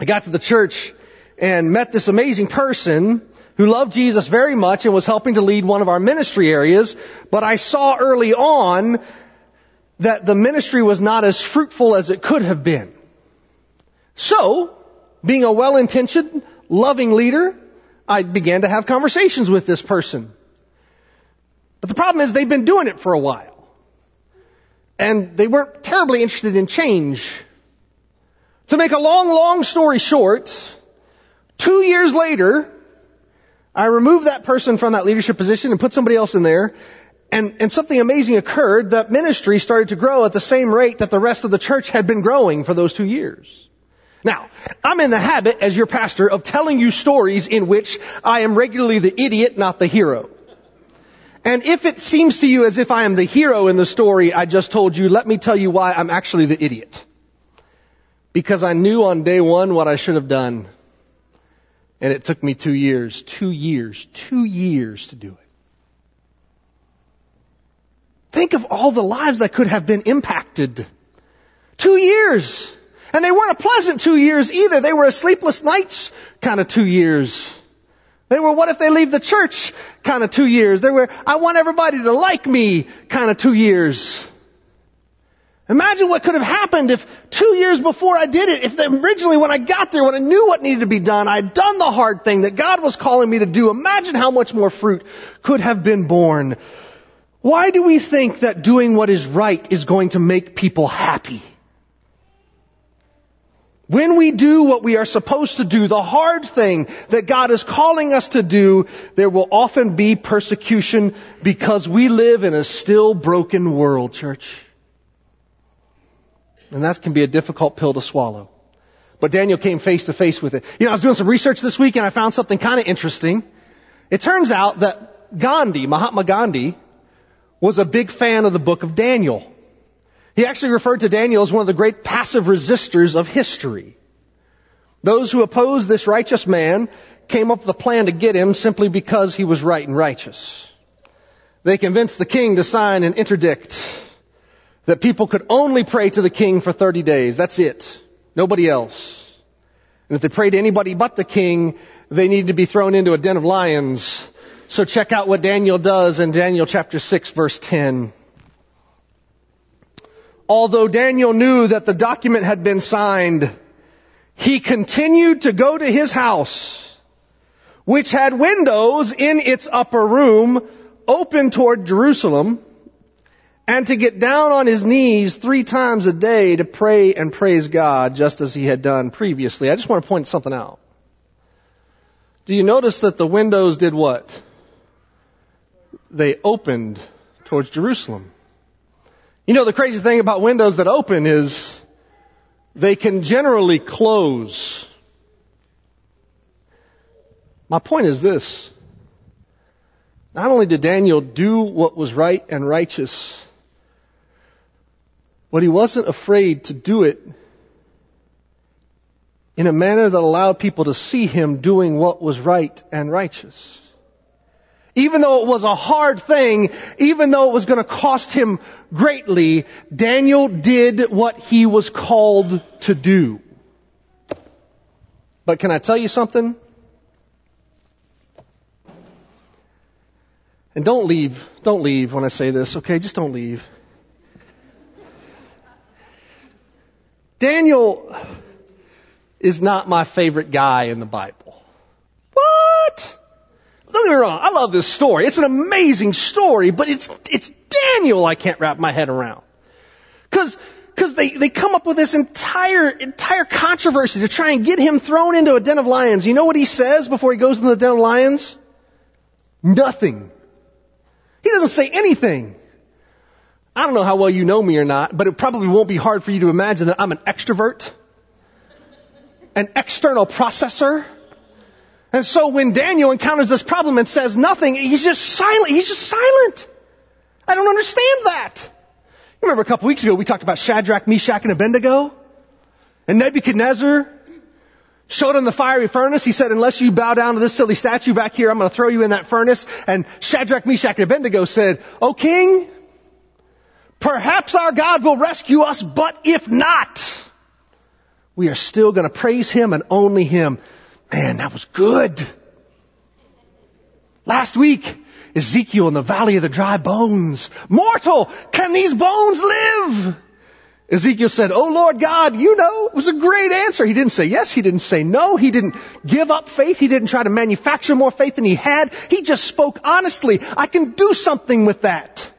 I 0.00 0.04
got 0.04 0.24
to 0.24 0.30
the 0.30 0.40
church 0.40 0.92
and 1.38 1.70
met 1.70 1.92
this 1.92 2.08
amazing 2.08 2.48
person 2.48 3.22
who 3.56 3.66
loved 3.66 3.92
Jesus 3.92 4.26
very 4.26 4.54
much 4.54 4.84
and 4.84 4.94
was 4.94 5.06
helping 5.06 5.34
to 5.34 5.40
lead 5.40 5.64
one 5.64 5.82
of 5.82 5.88
our 5.88 6.00
ministry 6.00 6.50
areas, 6.50 6.96
but 7.30 7.44
I 7.44 7.56
saw 7.56 7.96
early 7.96 8.34
on 8.34 8.98
that 10.00 10.26
the 10.26 10.34
ministry 10.34 10.82
was 10.82 11.00
not 11.00 11.24
as 11.24 11.40
fruitful 11.40 11.94
as 11.94 12.10
it 12.10 12.20
could 12.20 12.42
have 12.42 12.64
been. 12.64 12.92
So, 14.16 14.76
being 15.24 15.44
a 15.44 15.52
well-intentioned, 15.52 16.42
loving 16.68 17.12
leader, 17.12 17.56
I 18.08 18.22
began 18.22 18.62
to 18.62 18.68
have 18.68 18.86
conversations 18.86 19.48
with 19.48 19.66
this 19.66 19.82
person. 19.82 20.32
But 21.80 21.88
the 21.88 21.94
problem 21.94 22.22
is 22.22 22.32
they've 22.32 22.48
been 22.48 22.64
doing 22.64 22.88
it 22.88 22.98
for 22.98 23.12
a 23.12 23.18
while. 23.18 23.68
And 24.98 25.36
they 25.36 25.46
weren't 25.46 25.82
terribly 25.82 26.22
interested 26.22 26.56
in 26.56 26.66
change. 26.66 27.30
To 28.68 28.76
make 28.76 28.92
a 28.92 28.98
long, 28.98 29.28
long 29.28 29.62
story 29.64 29.98
short, 29.98 30.48
two 31.58 31.82
years 31.82 32.14
later, 32.14 32.70
I 33.74 33.86
removed 33.86 34.26
that 34.26 34.44
person 34.44 34.76
from 34.76 34.92
that 34.92 35.04
leadership 35.04 35.36
position 35.36 35.70
and 35.70 35.80
put 35.80 35.92
somebody 35.92 36.16
else 36.16 36.34
in 36.34 36.42
there. 36.42 36.74
And, 37.32 37.56
and 37.60 37.72
something 37.72 38.00
amazing 38.00 38.36
occurred. 38.36 38.90
That 38.90 39.10
ministry 39.10 39.58
started 39.58 39.88
to 39.88 39.96
grow 39.96 40.24
at 40.24 40.32
the 40.32 40.40
same 40.40 40.72
rate 40.72 40.98
that 40.98 41.10
the 41.10 41.18
rest 41.18 41.44
of 41.44 41.50
the 41.50 41.58
church 41.58 41.90
had 41.90 42.06
been 42.06 42.20
growing 42.20 42.64
for 42.64 42.74
those 42.74 42.92
two 42.92 43.04
years. 43.04 43.68
Now, 44.22 44.48
I'm 44.82 45.00
in 45.00 45.10
the 45.10 45.18
habit 45.18 45.58
as 45.60 45.76
your 45.76 45.86
pastor 45.86 46.30
of 46.30 46.44
telling 46.44 46.78
you 46.78 46.90
stories 46.90 47.46
in 47.46 47.66
which 47.66 47.98
I 48.22 48.40
am 48.40 48.54
regularly 48.54 48.98
the 49.00 49.20
idiot, 49.20 49.58
not 49.58 49.78
the 49.78 49.86
hero. 49.86 50.30
And 51.44 51.62
if 51.64 51.84
it 51.84 52.00
seems 52.00 52.40
to 52.40 52.46
you 52.46 52.64
as 52.64 52.78
if 52.78 52.90
I 52.90 53.02
am 53.02 53.16
the 53.16 53.24
hero 53.24 53.66
in 53.66 53.76
the 53.76 53.84
story 53.84 54.32
I 54.32 54.46
just 54.46 54.70
told 54.70 54.96
you, 54.96 55.08
let 55.08 55.26
me 55.26 55.36
tell 55.36 55.56
you 55.56 55.70
why 55.70 55.92
I'm 55.92 56.08
actually 56.08 56.46
the 56.46 56.62
idiot 56.62 57.04
because 58.34 58.64
I 58.64 58.72
knew 58.72 59.04
on 59.04 59.22
day 59.22 59.40
one 59.40 59.74
what 59.74 59.88
I 59.88 59.96
should 59.96 60.16
have 60.16 60.28
done. 60.28 60.66
And 62.04 62.12
it 62.12 62.22
took 62.22 62.42
me 62.42 62.52
two 62.52 62.74
years, 62.74 63.22
two 63.22 63.50
years, 63.50 64.04
two 64.12 64.44
years 64.44 65.06
to 65.06 65.16
do 65.16 65.28
it. 65.28 65.48
Think 68.30 68.52
of 68.52 68.66
all 68.66 68.90
the 68.90 69.02
lives 69.02 69.38
that 69.38 69.54
could 69.54 69.68
have 69.68 69.86
been 69.86 70.02
impacted. 70.02 70.86
Two 71.78 71.96
years. 71.96 72.70
And 73.14 73.24
they 73.24 73.30
weren't 73.30 73.52
a 73.52 73.54
pleasant 73.54 74.02
two 74.02 74.18
years 74.18 74.52
either. 74.52 74.82
They 74.82 74.92
were 74.92 75.04
a 75.04 75.12
sleepless 75.12 75.62
nights 75.62 76.12
kind 76.42 76.60
of 76.60 76.68
two 76.68 76.84
years. 76.84 77.58
They 78.28 78.38
were 78.38 78.52
what 78.52 78.68
if 78.68 78.78
they 78.78 78.90
leave 78.90 79.10
the 79.10 79.18
church 79.18 79.72
kind 80.02 80.22
of 80.22 80.30
two 80.30 80.46
years. 80.46 80.82
They 80.82 80.90
were 80.90 81.08
I 81.26 81.36
want 81.36 81.56
everybody 81.56 82.02
to 82.02 82.12
like 82.12 82.44
me 82.44 82.82
kind 83.08 83.30
of 83.30 83.38
two 83.38 83.54
years. 83.54 84.28
Imagine 85.66 86.10
what 86.10 86.22
could 86.22 86.34
have 86.34 86.42
happened 86.42 86.90
if 86.90 87.06
two 87.30 87.54
years 87.56 87.80
before 87.80 88.18
I 88.18 88.26
did 88.26 88.50
it, 88.50 88.64
if 88.64 88.78
originally 88.78 89.38
when 89.38 89.50
I 89.50 89.56
got 89.56 89.92
there, 89.92 90.04
when 90.04 90.14
I 90.14 90.18
knew 90.18 90.46
what 90.46 90.62
needed 90.62 90.80
to 90.80 90.86
be 90.86 91.00
done, 91.00 91.26
I 91.26 91.36
had 91.36 91.54
done 91.54 91.78
the 91.78 91.90
hard 91.90 92.22
thing 92.22 92.42
that 92.42 92.54
God 92.54 92.82
was 92.82 92.96
calling 92.96 93.30
me 93.30 93.38
to 93.38 93.46
do. 93.46 93.70
Imagine 93.70 94.14
how 94.14 94.30
much 94.30 94.52
more 94.52 94.68
fruit 94.68 95.04
could 95.42 95.60
have 95.60 95.82
been 95.82 96.06
born. 96.06 96.56
Why 97.40 97.70
do 97.70 97.82
we 97.82 97.98
think 97.98 98.40
that 98.40 98.62
doing 98.62 98.94
what 98.94 99.08
is 99.08 99.26
right 99.26 99.66
is 99.72 99.86
going 99.86 100.10
to 100.10 100.18
make 100.18 100.54
people 100.54 100.86
happy? 100.86 101.40
When 103.86 104.16
we 104.16 104.32
do 104.32 104.64
what 104.64 104.82
we 104.82 104.96
are 104.96 105.04
supposed 105.04 105.58
to 105.58 105.64
do, 105.64 105.88
the 105.88 106.02
hard 106.02 106.44
thing 106.44 106.88
that 107.08 107.26
God 107.26 107.50
is 107.50 107.64
calling 107.64 108.12
us 108.12 108.30
to 108.30 108.42
do, 108.42 108.86
there 109.14 109.28
will 109.28 109.48
often 109.50 109.94
be 109.94 110.16
persecution 110.16 111.14
because 111.42 111.86
we 111.86 112.08
live 112.08 112.44
in 112.44 112.54
a 112.54 112.64
still 112.64 113.14
broken 113.14 113.74
world, 113.74 114.12
church. 114.12 114.58
And 116.70 116.84
that 116.84 117.02
can 117.02 117.12
be 117.12 117.22
a 117.22 117.26
difficult 117.26 117.76
pill 117.76 117.94
to 117.94 118.02
swallow. 118.02 118.50
But 119.20 119.30
Daniel 119.30 119.58
came 119.58 119.78
face 119.78 120.06
to 120.06 120.12
face 120.12 120.42
with 120.42 120.54
it. 120.54 120.64
You 120.78 120.84
know, 120.84 120.90
I 120.90 120.94
was 120.94 121.00
doing 121.00 121.14
some 121.14 121.28
research 121.28 121.60
this 121.60 121.78
week 121.78 121.96
and 121.96 122.04
I 122.04 122.10
found 122.10 122.34
something 122.34 122.58
kind 122.58 122.80
of 122.80 122.86
interesting. 122.86 123.42
It 124.10 124.20
turns 124.20 124.52
out 124.52 124.80
that 124.80 125.38
Gandhi, 125.38 125.86
Mahatma 125.86 126.24
Gandhi, 126.24 126.76
was 127.60 127.78
a 127.78 127.84
big 127.84 128.10
fan 128.10 128.44
of 128.44 128.52
the 128.52 128.58
book 128.58 128.82
of 128.82 128.94
Daniel. 128.94 129.50
He 130.36 130.46
actually 130.46 130.72
referred 130.72 131.00
to 131.00 131.08
Daniel 131.08 131.42
as 131.42 131.52
one 131.52 131.60
of 131.60 131.66
the 131.66 131.72
great 131.72 132.04
passive 132.04 132.44
resistors 132.44 133.14
of 133.14 133.28
history. 133.28 133.96
Those 135.02 135.30
who 135.30 135.42
opposed 135.42 135.88
this 135.88 136.06
righteous 136.06 136.46
man 136.46 136.88
came 137.28 137.50
up 137.50 137.60
with 137.60 137.68
a 137.68 137.74
plan 137.74 138.06
to 138.06 138.12
get 138.12 138.34
him 138.34 138.52
simply 138.52 138.88
because 138.88 139.34
he 139.34 139.44
was 139.44 139.62
right 139.62 139.86
and 139.86 139.96
righteous. 139.96 140.70
They 141.62 141.78
convinced 141.78 142.18
the 142.18 142.26
king 142.26 142.56
to 142.56 142.64
sign 142.64 143.04
an 143.04 143.14
interdict 143.14 144.03
that 144.86 145.00
people 145.00 145.26
could 145.26 145.46
only 145.48 145.84
pray 145.84 146.10
to 146.10 146.22
the 146.22 146.30
king 146.30 146.60
for 146.60 146.72
30 146.72 147.02
days. 147.02 147.36
That's 147.36 147.58
it. 147.58 148.00
Nobody 148.36 148.68
else. 148.68 149.36
And 150.08 150.16
if 150.16 150.22
they 150.22 150.28
prayed 150.28 150.50
to 150.50 150.58
anybody 150.58 150.94
but 150.94 151.16
the 151.16 151.24
king, 151.24 151.78
they 152.10 152.28
needed 152.28 152.48
to 152.48 152.52
be 152.52 152.66
thrown 152.66 152.94
into 152.94 153.12
a 153.12 153.18
den 153.18 153.36
of 153.36 153.44
lions. 153.44 154.30
So 154.68 154.84
check 154.84 155.12
out 155.12 155.28
what 155.28 155.40
Daniel 155.40 155.78
does 155.78 156.20
in 156.20 156.30
Daniel 156.30 156.66
chapter 156.66 156.98
6 156.98 157.30
verse 157.30 157.58
10. 157.58 158.12
Although 160.48 160.88
Daniel 160.88 161.32
knew 161.32 161.68
that 161.68 161.86
the 161.86 161.94
document 161.94 162.44
had 162.44 162.62
been 162.62 162.80
signed, 162.80 163.50
he 164.34 164.60
continued 164.60 165.42
to 165.42 165.52
go 165.52 165.78
to 165.78 165.86
his 165.86 166.12
house, 166.12 166.98
which 167.84 168.10
had 168.10 168.38
windows 168.38 169.12
in 169.12 169.40
its 169.40 169.66
upper 169.70 170.06
room 170.06 170.68
open 171.06 171.50
toward 171.50 171.86
Jerusalem, 171.86 172.63
and 173.66 173.86
to 173.86 173.96
get 173.96 174.18
down 174.18 174.52
on 174.52 174.66
his 174.66 174.84
knees 174.84 175.36
three 175.36 175.64
times 175.64 176.06
a 176.06 176.12
day 176.12 176.56
to 176.56 176.64
pray 176.64 177.14
and 177.14 177.32
praise 177.32 177.68
God 177.68 178.14
just 178.14 178.40
as 178.40 178.52
he 178.52 178.64
had 178.64 178.82
done 178.82 179.10
previously. 179.10 179.70
I 179.70 179.76
just 179.76 179.88
want 179.88 180.02
to 180.02 180.08
point 180.08 180.26
something 180.26 180.52
out. 180.52 180.78
Do 182.44 182.54
you 182.54 182.62
notice 182.62 183.00
that 183.00 183.16
the 183.16 183.26
windows 183.26 183.78
did 183.78 183.94
what? 183.94 184.42
They 186.10 186.36
opened 186.44 187.00
towards 187.46 187.70
Jerusalem. 187.70 188.30
You 189.46 189.54
know, 189.54 189.64
the 189.64 189.72
crazy 189.72 189.98
thing 189.98 190.20
about 190.20 190.42
windows 190.42 190.76
that 190.76 190.86
open 190.86 191.26
is 191.26 191.80
they 192.74 192.96
can 192.96 193.22
generally 193.22 193.78
close. 193.78 194.86
My 197.68 197.78
point 197.78 198.06
is 198.06 198.20
this. 198.20 198.70
Not 200.34 200.50
only 200.50 200.66
did 200.66 200.80
Daniel 200.80 201.20
do 201.20 201.62
what 201.62 201.96
was 201.96 202.12
right 202.12 202.44
and 202.48 202.66
righteous, 202.66 203.40
but 205.54 205.62
he 205.62 205.68
wasn't 205.68 206.08
afraid 206.08 206.64
to 206.64 206.74
do 206.74 207.04
it 207.04 207.22
in 209.56 209.68
a 209.68 209.72
manner 209.72 210.10
that 210.10 210.18
allowed 210.18 210.58
people 210.58 210.86
to 210.86 210.94
see 210.94 211.26
him 211.26 211.58
doing 211.58 211.96
what 211.96 212.20
was 212.20 212.40
right 212.40 212.82
and 212.90 213.08
righteous. 213.08 213.80
Even 214.96 215.20
though 215.20 215.42
it 215.42 215.46
was 215.46 215.62
a 215.62 215.76
hard 215.76 216.20
thing, 216.20 216.70
even 216.98 217.30
though 217.30 217.50
it 217.50 217.52
was 217.52 217.66
going 217.66 217.76
to 217.76 217.84
cost 217.84 218.32
him 218.32 218.58
greatly, 218.92 219.64
Daniel 219.94 220.48
did 220.48 221.08
what 221.12 221.38
he 221.38 221.66
was 221.66 221.88
called 221.88 222.60
to 222.80 222.96
do. 222.96 223.40
But 225.46 225.60
can 225.60 225.70
I 225.70 225.78
tell 225.78 225.96
you 225.96 226.08
something? 226.08 226.56
And 230.74 230.84
don't 230.84 231.06
leave, 231.06 231.48
don't 231.62 231.84
leave 231.84 232.12
when 232.12 232.24
I 232.24 232.28
say 232.40 232.50
this, 232.50 232.76
okay? 232.78 232.98
Just 232.98 233.14
don't 233.14 233.30
leave. 233.30 233.64
Daniel 237.38 238.14
is 239.40 239.60
not 239.60 239.88
my 239.88 240.04
favorite 240.04 240.50
guy 240.50 240.84
in 240.84 241.00
the 241.00 241.06
Bible. 241.06 241.62
What? 242.32 243.18
Don't 243.92 244.06
get 244.06 244.10
me 244.10 244.16
wrong. 244.16 244.38
I 244.42 244.50
love 244.50 244.72
this 244.72 244.86
story. 244.86 245.26
It's 245.26 245.38
an 245.38 245.44
amazing 245.44 246.14
story, 246.14 246.70
but 246.70 246.88
it's, 246.88 247.10
it's 247.30 247.50
Daniel 247.94 248.24
I 248.24 248.34
can't 248.34 248.58
wrap 248.58 248.78
my 248.78 248.90
head 248.90 249.08
around. 249.08 249.42
Cause, 250.30 250.56
cause 250.96 251.14
they, 251.14 251.30
they 251.30 251.48
come 251.48 251.74
up 251.74 251.86
with 251.86 251.96
this 251.96 252.14
entire, 252.14 252.88
entire 252.88 253.44
controversy 253.44 254.20
to 254.20 254.28
try 254.28 254.52
and 254.52 254.64
get 254.64 254.78
him 254.78 254.98
thrown 254.98 255.36
into 255.36 255.54
a 255.54 255.60
den 255.60 255.78
of 255.78 255.86
lions. 255.86 256.26
You 256.26 256.34
know 256.34 256.44
what 256.44 256.56
he 256.56 256.64
says 256.64 257.08
before 257.08 257.32
he 257.32 257.38
goes 257.38 257.58
into 257.58 257.70
the 257.70 257.76
den 257.76 257.92
of 257.92 257.98
lions? 257.98 258.56
Nothing. 259.62 260.30
He 261.42 261.50
doesn't 261.50 261.68
say 261.68 261.88
anything. 261.90 262.56
I 263.76 263.84
don't 263.84 263.94
know 263.94 264.04
how 264.04 264.16
well 264.16 264.30
you 264.30 264.44
know 264.44 264.62
me 264.62 264.78
or 264.78 264.84
not, 264.84 265.16
but 265.16 265.26
it 265.26 265.36
probably 265.36 265.66
won't 265.66 265.88
be 265.88 265.96
hard 265.96 266.22
for 266.22 266.30
you 266.30 266.40
to 266.40 266.48
imagine 266.48 266.86
that 266.86 267.00
I'm 267.00 267.10
an 267.10 267.18
extrovert, 267.18 267.90
an 269.56 269.68
external 269.74 270.26
processor. 270.26 271.04
And 272.12 272.24
so 272.24 272.48
when 272.48 272.72
Daniel 272.72 273.10
encounters 273.10 273.48
this 273.48 273.64
problem 273.64 273.98
and 273.98 274.06
says 274.06 274.36
nothing, 274.36 274.76
he's 274.76 275.02
just 275.02 275.20
silent. 275.20 275.68
He's 275.68 275.88
just 275.88 276.02
silent. 276.02 276.68
I 277.48 277.56
don't 277.56 277.66
understand 277.66 278.20
that. 278.26 278.70
You 279.42 279.48
remember 279.48 279.62
a 279.62 279.64
couple 279.64 279.88
weeks 279.88 280.04
ago 280.04 280.14
we 280.14 280.24
talked 280.24 280.44
about 280.44 280.58
Shadrach, 280.58 281.08
Meshach, 281.08 281.42
and 281.42 281.50
Abednego? 281.50 282.14
And 283.08 283.18
Nebuchadnezzar 283.18 284.08
showed 285.08 285.34
him 285.36 285.44
the 285.44 285.52
fiery 285.52 285.88
furnace. 285.88 286.24
He 286.24 286.32
said, 286.32 286.52
unless 286.52 286.80
you 286.80 286.92
bow 286.92 287.14
down 287.14 287.34
to 287.34 287.40
this 287.40 287.52
silly 287.52 287.74
statue 287.74 288.14
back 288.14 288.34
here, 288.34 288.50
I'm 288.50 288.58
going 288.58 288.70
to 288.70 288.74
throw 288.74 288.88
you 288.88 289.02
in 289.02 289.10
that 289.10 289.26
furnace. 289.26 289.66
And 289.88 290.06
Shadrach, 290.20 290.64
Meshach, 290.64 290.96
and 290.96 291.02
Abednego 291.02 291.44
said, 291.44 291.82
O 292.00 292.14
king, 292.14 292.70
Perhaps 294.04 294.54
our 294.54 294.70
God 294.70 295.02
will 295.02 295.16
rescue 295.16 295.62
us, 295.62 295.82
but 295.82 296.20
if 296.24 296.46
not, 296.46 297.24
we 298.36 298.50
are 298.50 298.54
still 298.54 298.92
going 298.92 299.08
to 299.08 299.12
praise 299.12 299.50
Him 299.50 299.72
and 299.72 299.82
only 299.90 300.24
Him. 300.24 300.58
Man, 301.10 301.38
that 301.38 301.54
was 301.54 301.64
good. 301.64 302.22
Last 304.26 304.58
week, 304.58 305.02
Ezekiel 305.34 305.88
in 305.88 305.94
the 305.94 306.02
valley 306.02 306.36
of 306.36 306.42
the 306.42 306.50
dry 306.50 306.76
bones. 306.76 307.48
Mortal, 307.70 308.30
can 308.52 308.74
these 308.74 308.92
bones 308.92 309.40
live? 309.40 310.16
Ezekiel 310.90 311.30
said, 311.30 311.50
Oh 311.50 311.72
Lord 311.72 311.98
God, 311.98 312.36
you 312.36 312.56
know, 312.56 312.88
it 312.88 312.94
was 312.94 313.08
a 313.08 313.14
great 313.14 313.52
answer. 313.52 313.86
He 313.86 313.94
didn't 313.94 314.12
say 314.12 314.26
yes. 314.26 314.52
He 314.52 314.60
didn't 314.60 314.80
say 314.80 315.02
no. 315.02 315.38
He 315.38 315.50
didn't 315.50 315.76
give 316.04 316.30
up 316.30 316.50
faith. 316.50 316.78
He 316.78 316.88
didn't 316.88 317.08
try 317.08 317.22
to 317.22 317.30
manufacture 317.30 317.96
more 317.96 318.10
faith 318.10 318.34
than 318.34 318.44
he 318.44 318.54
had. 318.54 318.92
He 319.08 319.22
just 319.22 319.44
spoke 319.44 319.80
honestly. 319.82 320.42
I 320.58 320.66
can 320.66 320.90
do 320.90 321.14
something 321.14 321.64
with 321.64 321.80
that. 321.80 322.30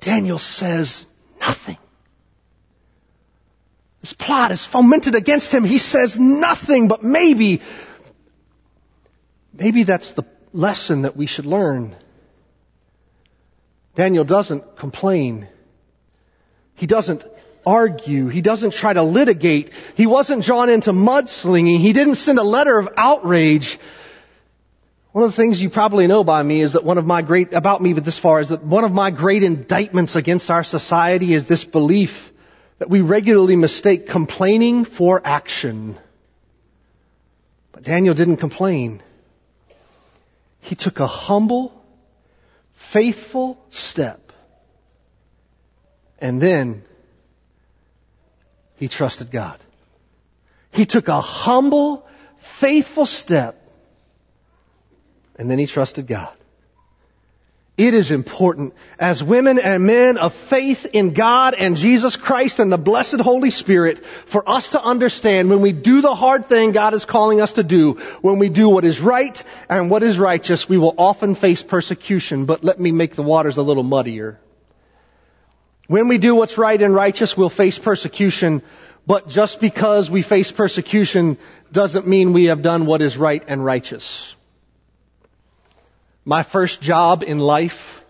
Daniel 0.00 0.38
says 0.38 1.06
nothing. 1.40 1.78
This 4.00 4.12
plot 4.12 4.52
is 4.52 4.64
fomented 4.64 5.14
against 5.14 5.52
him. 5.52 5.64
He 5.64 5.78
says 5.78 6.18
nothing, 6.18 6.88
but 6.88 7.02
maybe, 7.02 7.62
maybe 9.52 9.82
that's 9.82 10.12
the 10.12 10.24
lesson 10.52 11.02
that 11.02 11.16
we 11.16 11.26
should 11.26 11.46
learn. 11.46 11.96
Daniel 13.94 14.24
doesn't 14.24 14.76
complain. 14.76 15.48
He 16.76 16.86
doesn't 16.86 17.24
argue. 17.66 18.28
He 18.28 18.40
doesn't 18.40 18.72
try 18.72 18.92
to 18.92 19.02
litigate. 19.02 19.72
He 19.96 20.06
wasn't 20.06 20.44
drawn 20.44 20.70
into 20.70 20.92
mudslinging. 20.92 21.78
He 21.78 21.92
didn't 21.92 22.14
send 22.14 22.38
a 22.38 22.44
letter 22.44 22.78
of 22.78 22.88
outrage. 22.96 23.78
One 25.18 25.24
of 25.24 25.32
the 25.32 25.42
things 25.42 25.60
you 25.60 25.68
probably 25.68 26.06
know 26.06 26.22
by 26.22 26.40
me 26.40 26.60
is 26.60 26.74
that 26.74 26.84
one 26.84 26.96
of 26.96 27.04
my 27.04 27.22
great, 27.22 27.52
about 27.52 27.82
me 27.82 27.92
but 27.92 28.04
this 28.04 28.16
far, 28.16 28.40
is 28.40 28.50
that 28.50 28.62
one 28.62 28.84
of 28.84 28.92
my 28.92 29.10
great 29.10 29.42
indictments 29.42 30.14
against 30.14 30.48
our 30.48 30.62
society 30.62 31.34
is 31.34 31.44
this 31.44 31.64
belief 31.64 32.32
that 32.78 32.88
we 32.88 33.00
regularly 33.00 33.56
mistake 33.56 34.06
complaining 34.06 34.84
for 34.84 35.20
action. 35.24 35.96
But 37.72 37.82
Daniel 37.82 38.14
didn't 38.14 38.36
complain. 38.36 39.02
He 40.60 40.76
took 40.76 41.00
a 41.00 41.08
humble, 41.08 41.72
faithful 42.74 43.58
step. 43.70 44.32
And 46.20 46.40
then 46.40 46.84
He 48.76 48.86
trusted 48.86 49.32
God. 49.32 49.58
He 50.70 50.86
took 50.86 51.08
a 51.08 51.20
humble, 51.20 52.06
faithful 52.36 53.04
step, 53.04 53.57
and 55.38 55.50
then 55.50 55.58
he 55.58 55.66
trusted 55.66 56.06
God. 56.06 56.36
It 57.78 57.94
is 57.94 58.10
important 58.10 58.74
as 58.98 59.22
women 59.22 59.60
and 59.60 59.84
men 59.84 60.18
of 60.18 60.34
faith 60.34 60.84
in 60.92 61.12
God 61.12 61.54
and 61.54 61.76
Jesus 61.76 62.16
Christ 62.16 62.58
and 62.58 62.72
the 62.72 62.76
blessed 62.76 63.20
Holy 63.20 63.50
Spirit 63.50 64.04
for 64.04 64.46
us 64.48 64.70
to 64.70 64.82
understand 64.82 65.48
when 65.48 65.60
we 65.60 65.70
do 65.70 66.00
the 66.00 66.16
hard 66.16 66.46
thing 66.46 66.72
God 66.72 66.92
is 66.92 67.04
calling 67.04 67.40
us 67.40 67.52
to 67.52 67.62
do, 67.62 67.92
when 68.20 68.40
we 68.40 68.48
do 68.48 68.68
what 68.68 68.84
is 68.84 69.00
right 69.00 69.40
and 69.68 69.90
what 69.90 70.02
is 70.02 70.18
righteous, 70.18 70.68
we 70.68 70.76
will 70.76 70.96
often 70.98 71.36
face 71.36 71.62
persecution, 71.62 72.46
but 72.46 72.64
let 72.64 72.80
me 72.80 72.90
make 72.90 73.14
the 73.14 73.22
waters 73.22 73.58
a 73.58 73.62
little 73.62 73.84
muddier. 73.84 74.40
When 75.86 76.08
we 76.08 76.18
do 76.18 76.34
what's 76.34 76.58
right 76.58 76.82
and 76.82 76.92
righteous, 76.92 77.36
we'll 77.36 77.48
face 77.48 77.78
persecution, 77.78 78.62
but 79.06 79.28
just 79.28 79.60
because 79.60 80.10
we 80.10 80.22
face 80.22 80.50
persecution 80.50 81.38
doesn't 81.70 82.08
mean 82.08 82.32
we 82.32 82.46
have 82.46 82.60
done 82.60 82.86
what 82.86 83.02
is 83.02 83.16
right 83.16 83.44
and 83.46 83.64
righteous. 83.64 84.34
My 86.28 86.42
first 86.42 86.82
job 86.82 87.22
in 87.22 87.38
life, 87.38 88.04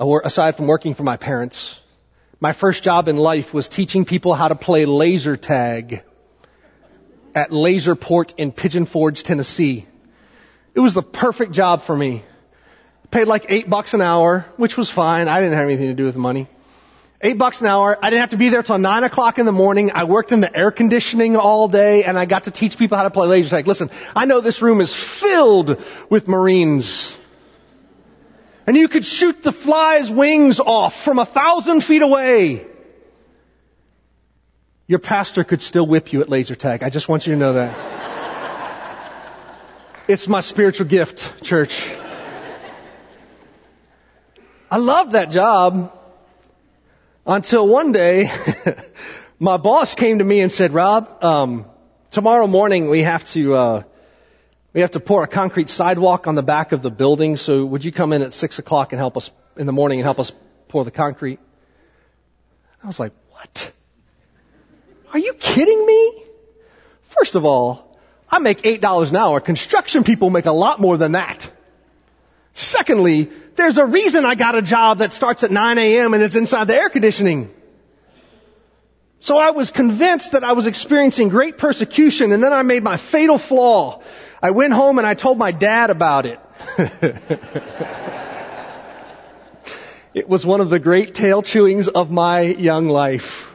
aside 0.00 0.56
from 0.56 0.66
working 0.66 0.94
for 0.94 1.04
my 1.04 1.16
parents, 1.16 1.80
my 2.40 2.52
first 2.52 2.82
job 2.82 3.06
in 3.06 3.16
life 3.16 3.54
was 3.54 3.68
teaching 3.68 4.04
people 4.04 4.34
how 4.34 4.48
to 4.48 4.56
play 4.56 4.84
laser 4.84 5.36
tag 5.36 6.02
at 7.36 7.52
Laserport 7.52 8.34
in 8.36 8.50
Pigeon 8.50 8.84
Forge, 8.84 9.22
Tennessee. 9.22 9.86
It 10.74 10.80
was 10.80 10.94
the 10.94 11.04
perfect 11.04 11.52
job 11.52 11.82
for 11.82 11.96
me. 11.96 12.24
Paid 13.12 13.26
like 13.26 13.46
eight 13.48 13.70
bucks 13.70 13.94
an 13.94 14.02
hour, 14.02 14.44
which 14.56 14.76
was 14.76 14.90
fine. 14.90 15.28
I 15.28 15.38
didn't 15.38 15.54
have 15.54 15.66
anything 15.66 15.86
to 15.86 15.94
do 15.94 16.02
with 16.02 16.16
money. 16.16 16.48
Eight 17.20 17.36
bucks 17.36 17.60
an 17.62 17.66
hour. 17.66 17.98
I 18.00 18.10
didn't 18.10 18.20
have 18.20 18.30
to 18.30 18.36
be 18.36 18.48
there 18.48 18.62
till 18.62 18.78
nine 18.78 19.02
o'clock 19.02 19.40
in 19.40 19.46
the 19.46 19.52
morning. 19.52 19.90
I 19.90 20.04
worked 20.04 20.30
in 20.30 20.40
the 20.40 20.56
air 20.56 20.70
conditioning 20.70 21.34
all 21.34 21.66
day 21.66 22.04
and 22.04 22.16
I 22.16 22.26
got 22.26 22.44
to 22.44 22.52
teach 22.52 22.78
people 22.78 22.96
how 22.96 23.02
to 23.02 23.10
play 23.10 23.26
laser 23.26 23.50
tag. 23.50 23.66
Listen, 23.66 23.90
I 24.14 24.24
know 24.24 24.40
this 24.40 24.62
room 24.62 24.80
is 24.80 24.94
filled 24.94 25.82
with 26.08 26.28
Marines. 26.28 27.18
And 28.68 28.76
you 28.76 28.86
could 28.86 29.04
shoot 29.04 29.42
the 29.42 29.50
fly's 29.50 30.08
wings 30.08 30.60
off 30.60 31.02
from 31.02 31.18
a 31.18 31.24
thousand 31.24 31.82
feet 31.82 32.02
away. 32.02 32.64
Your 34.86 35.00
pastor 35.00 35.42
could 35.42 35.60
still 35.60 35.86
whip 35.88 36.12
you 36.12 36.20
at 36.20 36.28
laser 36.28 36.54
tag. 36.54 36.84
I 36.84 36.90
just 36.90 37.08
want 37.08 37.26
you 37.26 37.32
to 37.32 37.38
know 37.38 37.54
that. 37.54 37.74
it's 40.06 40.28
my 40.28 40.40
spiritual 40.40 40.86
gift, 40.86 41.42
church. 41.42 41.84
I 44.70 44.76
love 44.76 45.12
that 45.12 45.32
job. 45.32 45.97
Until 47.30 47.68
one 47.68 47.92
day, 47.92 48.30
my 49.38 49.58
boss 49.58 49.94
came 49.94 50.16
to 50.16 50.24
me 50.24 50.40
and 50.40 50.50
said, 50.50 50.72
Rob, 50.72 51.22
um, 51.22 51.66
tomorrow 52.10 52.46
morning 52.46 52.88
we 52.88 53.02
have 53.02 53.22
to, 53.32 53.54
uh, 53.54 53.82
we 54.72 54.80
have 54.80 54.92
to 54.92 55.00
pour 55.00 55.22
a 55.24 55.26
concrete 55.26 55.68
sidewalk 55.68 56.26
on 56.26 56.36
the 56.36 56.42
back 56.42 56.72
of 56.72 56.80
the 56.80 56.90
building. 56.90 57.36
So 57.36 57.66
would 57.66 57.84
you 57.84 57.92
come 57.92 58.14
in 58.14 58.22
at 58.22 58.32
six 58.32 58.58
o'clock 58.58 58.94
and 58.94 58.98
help 58.98 59.18
us 59.18 59.30
in 59.58 59.66
the 59.66 59.74
morning 59.74 59.98
and 59.98 60.04
help 60.04 60.18
us 60.18 60.32
pour 60.68 60.86
the 60.86 60.90
concrete? 60.90 61.38
I 62.82 62.86
was 62.86 62.98
like, 62.98 63.12
what? 63.32 63.72
Are 65.12 65.18
you 65.18 65.34
kidding 65.34 65.84
me? 65.84 66.24
First 67.02 67.34
of 67.34 67.44
all, 67.44 68.00
I 68.30 68.38
make 68.38 68.62
$8 68.62 69.10
an 69.10 69.16
hour. 69.16 69.40
Construction 69.40 70.02
people 70.02 70.30
make 70.30 70.46
a 70.46 70.52
lot 70.52 70.80
more 70.80 70.96
than 70.96 71.12
that. 71.12 71.50
Secondly, 72.58 73.30
there's 73.54 73.78
a 73.78 73.86
reason 73.86 74.24
I 74.24 74.34
got 74.34 74.56
a 74.56 74.62
job 74.62 74.98
that 74.98 75.12
starts 75.12 75.44
at 75.44 75.52
9 75.52 75.78
a.m. 75.78 76.12
and 76.12 76.20
it's 76.20 76.34
inside 76.34 76.64
the 76.64 76.74
air 76.74 76.90
conditioning. 76.90 77.54
So 79.20 79.38
I 79.38 79.50
was 79.50 79.70
convinced 79.70 80.32
that 80.32 80.42
I 80.42 80.52
was 80.52 80.66
experiencing 80.66 81.28
great 81.28 81.56
persecution 81.56 82.32
and 82.32 82.42
then 82.42 82.52
I 82.52 82.62
made 82.62 82.82
my 82.82 82.96
fatal 82.96 83.38
flaw. 83.38 84.02
I 84.42 84.50
went 84.50 84.72
home 84.72 84.98
and 84.98 85.06
I 85.06 85.14
told 85.14 85.38
my 85.38 85.52
dad 85.52 85.90
about 85.90 86.26
it. 86.26 86.40
it 90.12 90.28
was 90.28 90.44
one 90.44 90.60
of 90.60 90.68
the 90.68 90.80
great 90.80 91.14
tail 91.14 91.42
chewings 91.42 91.86
of 91.86 92.10
my 92.10 92.40
young 92.40 92.88
life. 92.88 93.54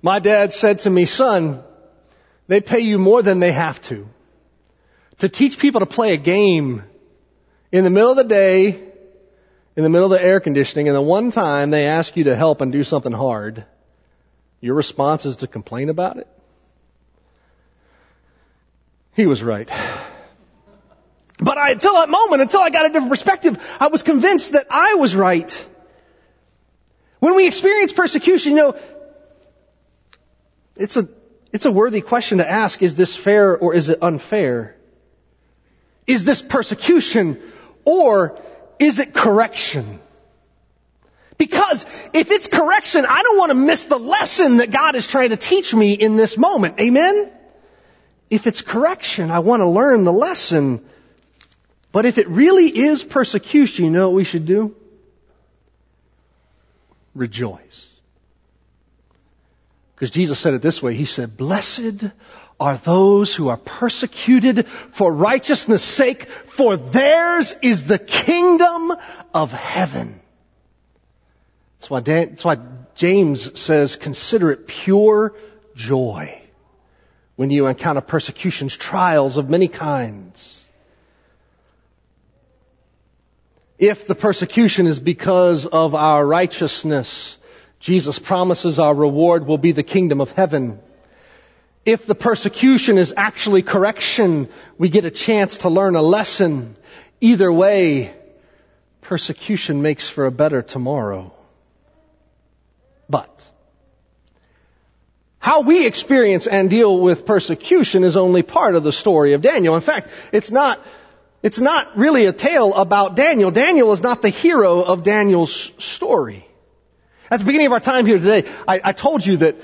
My 0.00 0.18
dad 0.18 0.54
said 0.54 0.78
to 0.80 0.88
me, 0.88 1.04
son, 1.04 1.62
they 2.48 2.62
pay 2.62 2.80
you 2.80 2.98
more 2.98 3.20
than 3.20 3.38
they 3.38 3.52
have 3.52 3.82
to. 3.82 4.08
To 5.18 5.28
teach 5.28 5.58
people 5.58 5.80
to 5.80 5.86
play 5.86 6.14
a 6.14 6.16
game 6.16 6.84
in 7.74 7.82
the 7.82 7.90
middle 7.90 8.10
of 8.12 8.16
the 8.16 8.22
day 8.22 8.68
in 9.76 9.82
the 9.82 9.88
middle 9.88 10.12
of 10.12 10.16
the 10.16 10.24
air 10.24 10.38
conditioning 10.38 10.86
and 10.86 10.94
the 10.94 11.02
one 11.02 11.32
time 11.32 11.70
they 11.70 11.86
ask 11.86 12.16
you 12.16 12.24
to 12.24 12.36
help 12.36 12.60
and 12.60 12.70
do 12.70 12.84
something 12.84 13.10
hard, 13.10 13.64
your 14.60 14.76
response 14.76 15.26
is 15.26 15.36
to 15.36 15.48
complain 15.48 15.88
about 15.88 16.18
it? 16.18 16.28
He 19.14 19.26
was 19.26 19.42
right. 19.42 19.68
But 21.38 21.58
I, 21.58 21.70
until 21.70 21.94
that 21.94 22.08
moment, 22.08 22.42
until 22.42 22.60
I 22.60 22.70
got 22.70 22.86
a 22.86 22.90
different 22.90 23.10
perspective, 23.10 23.76
I 23.80 23.88
was 23.88 24.04
convinced 24.04 24.52
that 24.52 24.68
I 24.70 24.94
was 24.94 25.16
right. 25.16 25.68
When 27.18 27.34
we 27.34 27.48
experience 27.48 27.92
persecution, 27.92 28.52
you 28.52 28.58
know, 28.58 28.76
it's 30.76 30.96
a, 30.96 31.08
it's 31.50 31.64
a 31.64 31.72
worthy 31.72 32.02
question 32.02 32.38
to 32.38 32.48
ask, 32.48 32.84
is 32.84 32.94
this 32.94 33.16
fair 33.16 33.58
or 33.58 33.74
is 33.74 33.88
it 33.88 33.98
unfair? 34.00 34.76
Is 36.06 36.22
this 36.22 36.40
persecution 36.40 37.40
or 37.84 38.38
is 38.78 38.98
it 38.98 39.14
correction? 39.14 40.00
Because 41.36 41.84
if 42.12 42.30
it's 42.30 42.46
correction, 42.46 43.04
I 43.08 43.22
don't 43.22 43.38
want 43.38 43.50
to 43.50 43.54
miss 43.56 43.84
the 43.84 43.98
lesson 43.98 44.58
that 44.58 44.70
God 44.70 44.94
is 44.94 45.06
trying 45.06 45.30
to 45.30 45.36
teach 45.36 45.74
me 45.74 45.94
in 45.94 46.16
this 46.16 46.38
moment. 46.38 46.78
Amen? 46.80 47.30
If 48.30 48.46
it's 48.46 48.62
correction, 48.62 49.30
I 49.30 49.40
want 49.40 49.60
to 49.60 49.66
learn 49.66 50.04
the 50.04 50.12
lesson. 50.12 50.84
But 51.92 52.06
if 52.06 52.18
it 52.18 52.28
really 52.28 52.66
is 52.66 53.02
persecution, 53.02 53.84
you 53.84 53.90
know 53.90 54.08
what 54.08 54.16
we 54.16 54.24
should 54.24 54.46
do? 54.46 54.74
Rejoice. 57.14 57.88
Because 60.04 60.16
Jesus 60.16 60.38
said 60.38 60.52
it 60.52 60.60
this 60.60 60.82
way. 60.82 60.92
He 60.92 61.06
said, 61.06 61.34
blessed 61.34 62.04
are 62.60 62.76
those 62.76 63.34
who 63.34 63.48
are 63.48 63.56
persecuted 63.56 64.68
for 64.68 65.10
righteousness 65.10 65.82
sake, 65.82 66.28
for 66.28 66.76
theirs 66.76 67.54
is 67.62 67.84
the 67.84 67.98
kingdom 67.98 68.92
of 69.32 69.50
heaven. 69.50 70.20
That's 71.78 71.88
why, 71.88 72.00
Dan, 72.00 72.28
that's 72.28 72.44
why 72.44 72.58
James 72.94 73.58
says, 73.58 73.96
consider 73.96 74.50
it 74.50 74.66
pure 74.66 75.34
joy 75.74 76.38
when 77.36 77.48
you 77.48 77.66
encounter 77.66 78.02
persecutions, 78.02 78.76
trials 78.76 79.38
of 79.38 79.48
many 79.48 79.68
kinds. 79.68 80.68
If 83.78 84.06
the 84.06 84.14
persecution 84.14 84.86
is 84.86 85.00
because 85.00 85.64
of 85.64 85.94
our 85.94 86.26
righteousness, 86.26 87.38
Jesus 87.84 88.18
promises 88.18 88.78
our 88.78 88.94
reward 88.94 89.46
will 89.46 89.58
be 89.58 89.72
the 89.72 89.82
kingdom 89.82 90.22
of 90.22 90.30
heaven. 90.30 90.80
If 91.84 92.06
the 92.06 92.14
persecution 92.14 92.96
is 92.96 93.12
actually 93.14 93.60
correction, 93.60 94.48
we 94.78 94.88
get 94.88 95.04
a 95.04 95.10
chance 95.10 95.58
to 95.58 95.68
learn 95.68 95.94
a 95.94 96.00
lesson. 96.00 96.76
Either 97.20 97.52
way, 97.52 98.14
persecution 99.02 99.82
makes 99.82 100.08
for 100.08 100.24
a 100.24 100.30
better 100.30 100.62
tomorrow. 100.62 101.34
But, 103.10 103.50
how 105.38 105.60
we 105.60 105.86
experience 105.86 106.46
and 106.46 106.70
deal 106.70 106.98
with 106.98 107.26
persecution 107.26 108.02
is 108.02 108.16
only 108.16 108.42
part 108.42 108.76
of 108.76 108.82
the 108.82 108.92
story 108.92 109.34
of 109.34 109.42
Daniel. 109.42 109.76
In 109.76 109.82
fact, 109.82 110.08
it's 110.32 110.50
not, 110.50 110.82
it's 111.42 111.60
not 111.60 111.98
really 111.98 112.24
a 112.24 112.32
tale 112.32 112.72
about 112.72 113.14
Daniel. 113.14 113.50
Daniel 113.50 113.92
is 113.92 114.02
not 114.02 114.22
the 114.22 114.30
hero 114.30 114.80
of 114.80 115.02
Daniel's 115.02 115.70
story. 115.76 116.46
At 117.34 117.40
the 117.40 117.46
beginning 117.46 117.66
of 117.66 117.72
our 117.72 117.80
time 117.80 118.06
here 118.06 118.18
today, 118.18 118.48
I, 118.68 118.80
I 118.84 118.92
told 118.92 119.26
you 119.26 119.38
that 119.38 119.56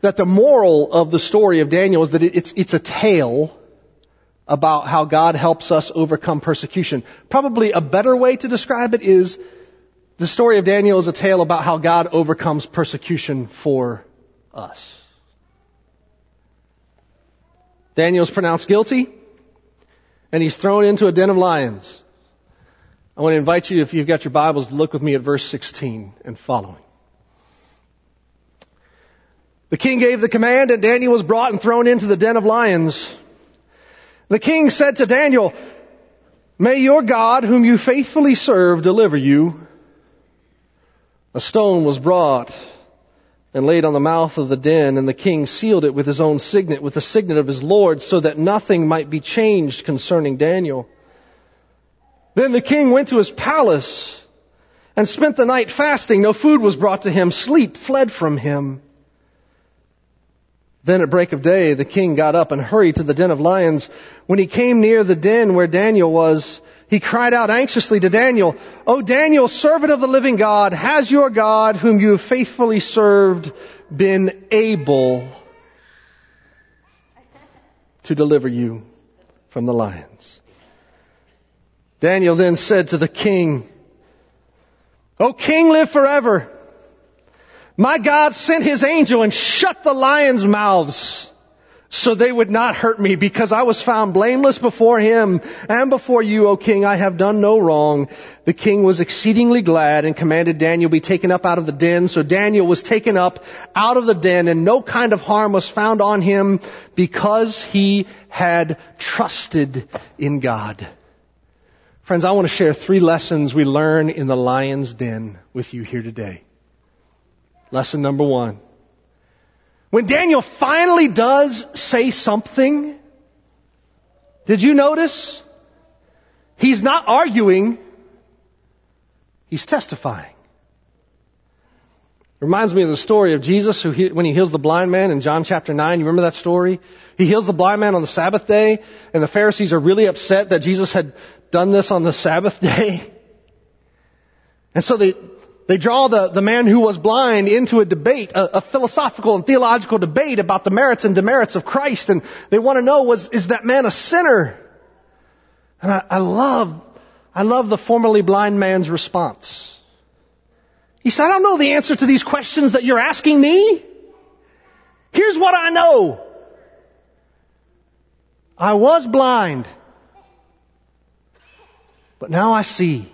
that 0.00 0.16
the 0.16 0.26
moral 0.26 0.92
of 0.92 1.12
the 1.12 1.20
story 1.20 1.60
of 1.60 1.68
Daniel 1.68 2.02
is 2.02 2.10
that 2.10 2.22
it's, 2.24 2.52
it's 2.56 2.74
a 2.74 2.80
tale 2.80 3.56
about 4.48 4.88
how 4.88 5.04
God 5.04 5.36
helps 5.36 5.70
us 5.70 5.92
overcome 5.94 6.40
persecution. 6.40 7.04
Probably 7.28 7.70
a 7.70 7.80
better 7.80 8.16
way 8.16 8.34
to 8.34 8.48
describe 8.48 8.94
it 8.94 9.02
is 9.02 9.38
the 10.18 10.26
story 10.26 10.58
of 10.58 10.64
Daniel 10.64 10.98
is 10.98 11.06
a 11.06 11.12
tale 11.12 11.42
about 11.42 11.62
how 11.62 11.78
God 11.78 12.08
overcomes 12.08 12.66
persecution 12.66 13.46
for 13.46 14.04
us. 14.52 15.00
Daniel's 17.94 18.32
pronounced 18.32 18.66
guilty 18.66 19.08
and 20.32 20.42
he's 20.42 20.56
thrown 20.56 20.84
into 20.84 21.06
a 21.06 21.12
den 21.12 21.30
of 21.30 21.36
lions. 21.36 22.02
I 23.16 23.22
want 23.22 23.34
to 23.34 23.38
invite 23.38 23.70
you, 23.70 23.80
if 23.80 23.94
you've 23.94 24.08
got 24.08 24.24
your 24.24 24.32
Bibles, 24.32 24.66
to 24.66 24.74
look 24.74 24.92
with 24.92 25.02
me 25.02 25.14
at 25.14 25.20
verse 25.20 25.44
16 25.44 26.14
and 26.24 26.36
following. 26.36 26.82
The 29.72 29.78
king 29.78 30.00
gave 30.00 30.20
the 30.20 30.28
command 30.28 30.70
and 30.70 30.82
Daniel 30.82 31.12
was 31.12 31.22
brought 31.22 31.50
and 31.50 31.58
thrown 31.58 31.86
into 31.86 32.06
the 32.06 32.16
den 32.18 32.36
of 32.36 32.44
lions. 32.44 33.16
The 34.28 34.38
king 34.38 34.68
said 34.68 34.96
to 34.96 35.06
Daniel, 35.06 35.54
May 36.58 36.80
your 36.80 37.00
God, 37.00 37.44
whom 37.44 37.64
you 37.64 37.78
faithfully 37.78 38.34
serve, 38.34 38.82
deliver 38.82 39.16
you. 39.16 39.66
A 41.32 41.40
stone 41.40 41.84
was 41.84 41.98
brought 41.98 42.54
and 43.54 43.64
laid 43.64 43.86
on 43.86 43.94
the 43.94 43.98
mouth 43.98 44.36
of 44.36 44.50
the 44.50 44.58
den, 44.58 44.98
and 44.98 45.08
the 45.08 45.14
king 45.14 45.46
sealed 45.46 45.86
it 45.86 45.94
with 45.94 46.04
his 46.04 46.20
own 46.20 46.38
signet, 46.38 46.82
with 46.82 46.92
the 46.92 47.00
signet 47.00 47.38
of 47.38 47.46
his 47.46 47.62
Lord, 47.62 48.02
so 48.02 48.20
that 48.20 48.36
nothing 48.36 48.86
might 48.86 49.08
be 49.08 49.20
changed 49.20 49.86
concerning 49.86 50.36
Daniel. 50.36 50.86
Then 52.34 52.52
the 52.52 52.60
king 52.60 52.90
went 52.90 53.08
to 53.08 53.16
his 53.16 53.30
palace 53.30 54.22
and 54.96 55.08
spent 55.08 55.36
the 55.36 55.46
night 55.46 55.70
fasting. 55.70 56.20
No 56.20 56.34
food 56.34 56.60
was 56.60 56.76
brought 56.76 57.02
to 57.02 57.10
him. 57.10 57.30
Sleep 57.30 57.78
fled 57.78 58.12
from 58.12 58.36
him. 58.36 58.82
Then 60.84 61.00
at 61.00 61.10
break 61.10 61.32
of 61.32 61.42
day, 61.42 61.74
the 61.74 61.84
king 61.84 62.16
got 62.16 62.34
up 62.34 62.50
and 62.50 62.60
hurried 62.60 62.96
to 62.96 63.04
the 63.04 63.14
den 63.14 63.30
of 63.30 63.40
lions. 63.40 63.88
When 64.26 64.38
he 64.38 64.46
came 64.46 64.80
near 64.80 65.04
the 65.04 65.14
den 65.14 65.54
where 65.54 65.68
Daniel 65.68 66.10
was, 66.10 66.60
he 66.88 66.98
cried 66.98 67.34
out 67.34 67.50
anxiously 67.50 68.00
to 68.00 68.10
Daniel, 68.10 68.56
O 68.86 69.00
Daniel, 69.00 69.46
servant 69.48 69.92
of 69.92 70.00
the 70.00 70.08
living 70.08 70.36
God, 70.36 70.72
has 70.72 71.10
your 71.10 71.30
God, 71.30 71.76
whom 71.76 72.00
you 72.00 72.10
have 72.10 72.20
faithfully 72.20 72.80
served, 72.80 73.52
been 73.94 74.44
able 74.50 75.28
to 78.02 78.14
deliver 78.14 78.48
you 78.48 78.84
from 79.50 79.66
the 79.66 79.72
lions? 79.72 80.40
Daniel 82.00 82.34
then 82.34 82.56
said 82.56 82.88
to 82.88 82.98
the 82.98 83.08
king, 83.08 83.68
O 85.20 85.32
king, 85.32 85.68
live 85.68 85.90
forever. 85.90 86.50
My 87.82 87.98
God 87.98 88.32
sent 88.32 88.62
his 88.62 88.84
angel 88.84 89.22
and 89.22 89.34
shut 89.34 89.82
the 89.82 89.92
lions' 89.92 90.46
mouths 90.46 91.28
so 91.88 92.14
they 92.14 92.30
would 92.30 92.48
not 92.48 92.76
hurt 92.76 93.00
me 93.00 93.16
because 93.16 93.50
I 93.50 93.62
was 93.62 93.82
found 93.82 94.14
blameless 94.14 94.60
before 94.60 95.00
him 95.00 95.40
and 95.68 95.90
before 95.90 96.22
you, 96.22 96.46
O 96.46 96.56
king. 96.56 96.84
I 96.84 96.94
have 96.94 97.16
done 97.16 97.40
no 97.40 97.58
wrong. 97.58 98.08
The 98.44 98.52
king 98.52 98.84
was 98.84 99.00
exceedingly 99.00 99.62
glad 99.62 100.04
and 100.04 100.16
commanded 100.16 100.58
Daniel 100.58 100.90
be 100.90 101.00
taken 101.00 101.32
up 101.32 101.44
out 101.44 101.58
of 101.58 101.66
the 101.66 101.72
den. 101.72 102.06
So 102.06 102.22
Daniel 102.22 102.68
was 102.68 102.84
taken 102.84 103.16
up 103.16 103.44
out 103.74 103.96
of 103.96 104.06
the 104.06 104.14
den 104.14 104.46
and 104.46 104.64
no 104.64 104.80
kind 104.80 105.12
of 105.12 105.20
harm 105.20 105.50
was 105.50 105.66
found 105.66 106.00
on 106.00 106.22
him 106.22 106.60
because 106.94 107.64
he 107.64 108.06
had 108.28 108.78
trusted 108.96 109.88
in 110.18 110.38
God. 110.38 110.86
Friends, 112.02 112.24
I 112.24 112.30
want 112.30 112.44
to 112.44 112.54
share 112.54 112.74
three 112.74 113.00
lessons 113.00 113.52
we 113.52 113.64
learn 113.64 114.08
in 114.08 114.28
the 114.28 114.36
lion's 114.36 114.94
den 114.94 115.40
with 115.52 115.74
you 115.74 115.82
here 115.82 116.02
today. 116.02 116.44
Lesson 117.72 118.02
number 118.02 118.22
one. 118.22 118.60
When 119.90 120.06
Daniel 120.06 120.42
finally 120.42 121.08
does 121.08 121.66
say 121.74 122.10
something, 122.10 122.98
did 124.46 124.62
you 124.62 124.74
notice? 124.74 125.42
He's 126.56 126.82
not 126.82 127.08
arguing, 127.08 127.78
he's 129.48 129.66
testifying. 129.66 130.34
It 132.40 132.44
Reminds 132.44 132.74
me 132.74 132.82
of 132.82 132.88
the 132.88 132.96
story 132.96 133.34
of 133.34 133.40
Jesus 133.40 133.82
who 133.82 133.90
he, 133.90 134.08
when 134.10 134.26
he 134.26 134.32
heals 134.32 134.50
the 134.50 134.58
blind 134.58 134.90
man 134.90 135.10
in 135.10 135.20
John 135.20 135.44
chapter 135.44 135.72
9. 135.72 135.98
You 135.98 136.06
remember 136.06 136.22
that 136.22 136.34
story? 136.34 136.80
He 137.16 137.26
heals 137.26 137.46
the 137.46 137.52
blind 137.52 137.80
man 137.80 137.94
on 137.94 138.00
the 138.00 138.06
Sabbath 138.06 138.46
day 138.46 138.80
and 139.14 139.22
the 139.22 139.28
Pharisees 139.28 139.72
are 139.72 139.78
really 139.78 140.06
upset 140.06 140.50
that 140.50 140.58
Jesus 140.58 140.92
had 140.92 141.14
done 141.50 141.70
this 141.70 141.90
on 141.90 142.02
the 142.02 142.12
Sabbath 142.12 142.60
day. 142.74 143.08
And 144.74 144.82
so 144.82 144.96
they, 144.96 145.14
they 145.66 145.76
draw 145.76 146.08
the, 146.08 146.28
the 146.28 146.42
man 146.42 146.66
who 146.66 146.80
was 146.80 146.98
blind 146.98 147.48
into 147.48 147.80
a 147.80 147.84
debate, 147.84 148.32
a, 148.32 148.58
a, 148.58 148.60
philosophical 148.60 149.36
and 149.36 149.46
theological 149.46 149.98
debate 149.98 150.38
about 150.38 150.64
the 150.64 150.70
merits 150.70 151.04
and 151.04 151.14
demerits 151.14 151.54
of 151.54 151.64
Christ, 151.64 152.08
and 152.10 152.22
they 152.50 152.58
want 152.58 152.78
to 152.78 152.82
know 152.82 153.04
was 153.04 153.28
is 153.28 153.48
that 153.48 153.64
man 153.64 153.86
a 153.86 153.90
sinner? 153.90 154.58
And 155.80 155.92
I, 155.92 156.04
I 156.10 156.18
love, 156.18 156.80
I 157.34 157.42
love 157.42 157.68
the 157.68 157.78
formerly 157.78 158.22
blind 158.22 158.58
man's 158.58 158.90
response. 158.90 159.78
He 161.00 161.10
said, 161.10 161.26
I 161.26 161.28
don't 161.28 161.42
know 161.42 161.58
the 161.58 161.72
answer 161.72 161.96
to 161.96 162.06
these 162.06 162.22
questions 162.22 162.72
that 162.72 162.84
you're 162.84 162.98
asking 162.98 163.40
me. 163.40 163.82
Here's 165.12 165.36
what 165.36 165.54
I 165.54 165.70
know. 165.70 166.24
I 168.56 168.74
was 168.74 169.06
blind, 169.06 169.68
but 172.18 172.30
now 172.30 172.52
I 172.52 172.62
see. 172.62 173.10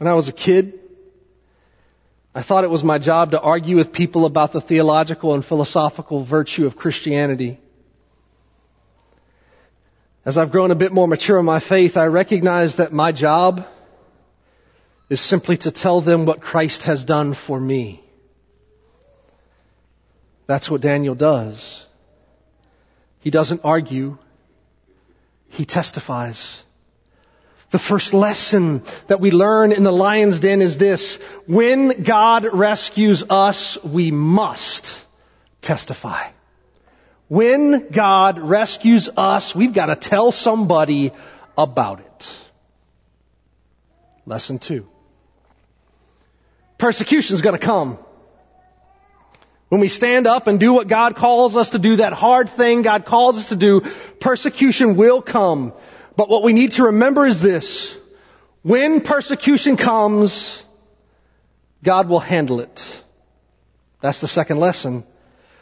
When 0.00 0.08
I 0.08 0.14
was 0.14 0.28
a 0.28 0.32
kid, 0.32 0.80
I 2.34 2.40
thought 2.40 2.64
it 2.64 2.70
was 2.70 2.82
my 2.82 2.96
job 2.96 3.32
to 3.32 3.40
argue 3.40 3.76
with 3.76 3.92
people 3.92 4.24
about 4.24 4.50
the 4.50 4.60
theological 4.62 5.34
and 5.34 5.44
philosophical 5.44 6.22
virtue 6.22 6.64
of 6.64 6.74
Christianity. 6.74 7.60
As 10.24 10.38
I've 10.38 10.50
grown 10.52 10.70
a 10.70 10.74
bit 10.74 10.90
more 10.90 11.06
mature 11.06 11.38
in 11.38 11.44
my 11.44 11.60
faith, 11.60 11.98
I 11.98 12.06
recognize 12.06 12.76
that 12.76 12.94
my 12.94 13.12
job 13.12 13.66
is 15.10 15.20
simply 15.20 15.58
to 15.58 15.70
tell 15.70 16.00
them 16.00 16.24
what 16.24 16.40
Christ 16.40 16.84
has 16.84 17.04
done 17.04 17.34
for 17.34 17.60
me. 17.60 18.02
That's 20.46 20.70
what 20.70 20.80
Daniel 20.80 21.14
does. 21.14 21.84
He 23.18 23.28
doesn't 23.28 23.60
argue. 23.64 24.16
He 25.50 25.66
testifies. 25.66 26.64
The 27.70 27.78
first 27.78 28.14
lesson 28.14 28.82
that 29.06 29.20
we 29.20 29.30
learn 29.30 29.70
in 29.70 29.84
the 29.84 29.92
lion's 29.92 30.40
den 30.40 30.60
is 30.60 30.76
this. 30.76 31.16
When 31.46 32.02
God 32.02 32.44
rescues 32.52 33.22
us, 33.30 33.82
we 33.84 34.10
must 34.10 35.04
testify. 35.62 36.30
When 37.28 37.90
God 37.90 38.40
rescues 38.40 39.08
us, 39.16 39.54
we've 39.54 39.72
got 39.72 39.86
to 39.86 39.94
tell 39.94 40.32
somebody 40.32 41.12
about 41.56 42.00
it. 42.00 42.38
Lesson 44.26 44.58
two. 44.58 44.88
Persecution 46.76 47.34
is 47.34 47.42
going 47.42 47.58
to 47.58 47.64
come. 47.64 47.98
When 49.68 49.80
we 49.80 49.86
stand 49.86 50.26
up 50.26 50.48
and 50.48 50.58
do 50.58 50.72
what 50.72 50.88
God 50.88 51.14
calls 51.14 51.56
us 51.56 51.70
to 51.70 51.78
do, 51.78 51.96
that 51.96 52.12
hard 52.12 52.50
thing 52.50 52.82
God 52.82 53.04
calls 53.04 53.36
us 53.36 53.50
to 53.50 53.56
do, 53.56 53.82
persecution 54.18 54.96
will 54.96 55.22
come. 55.22 55.72
But 56.20 56.28
what 56.28 56.42
we 56.42 56.52
need 56.52 56.72
to 56.72 56.84
remember 56.84 57.24
is 57.24 57.40
this. 57.40 57.96
When 58.60 59.00
persecution 59.00 59.78
comes, 59.78 60.62
God 61.82 62.10
will 62.10 62.20
handle 62.20 62.60
it. 62.60 63.02
That's 64.02 64.20
the 64.20 64.28
second 64.28 64.60
lesson. 64.60 65.04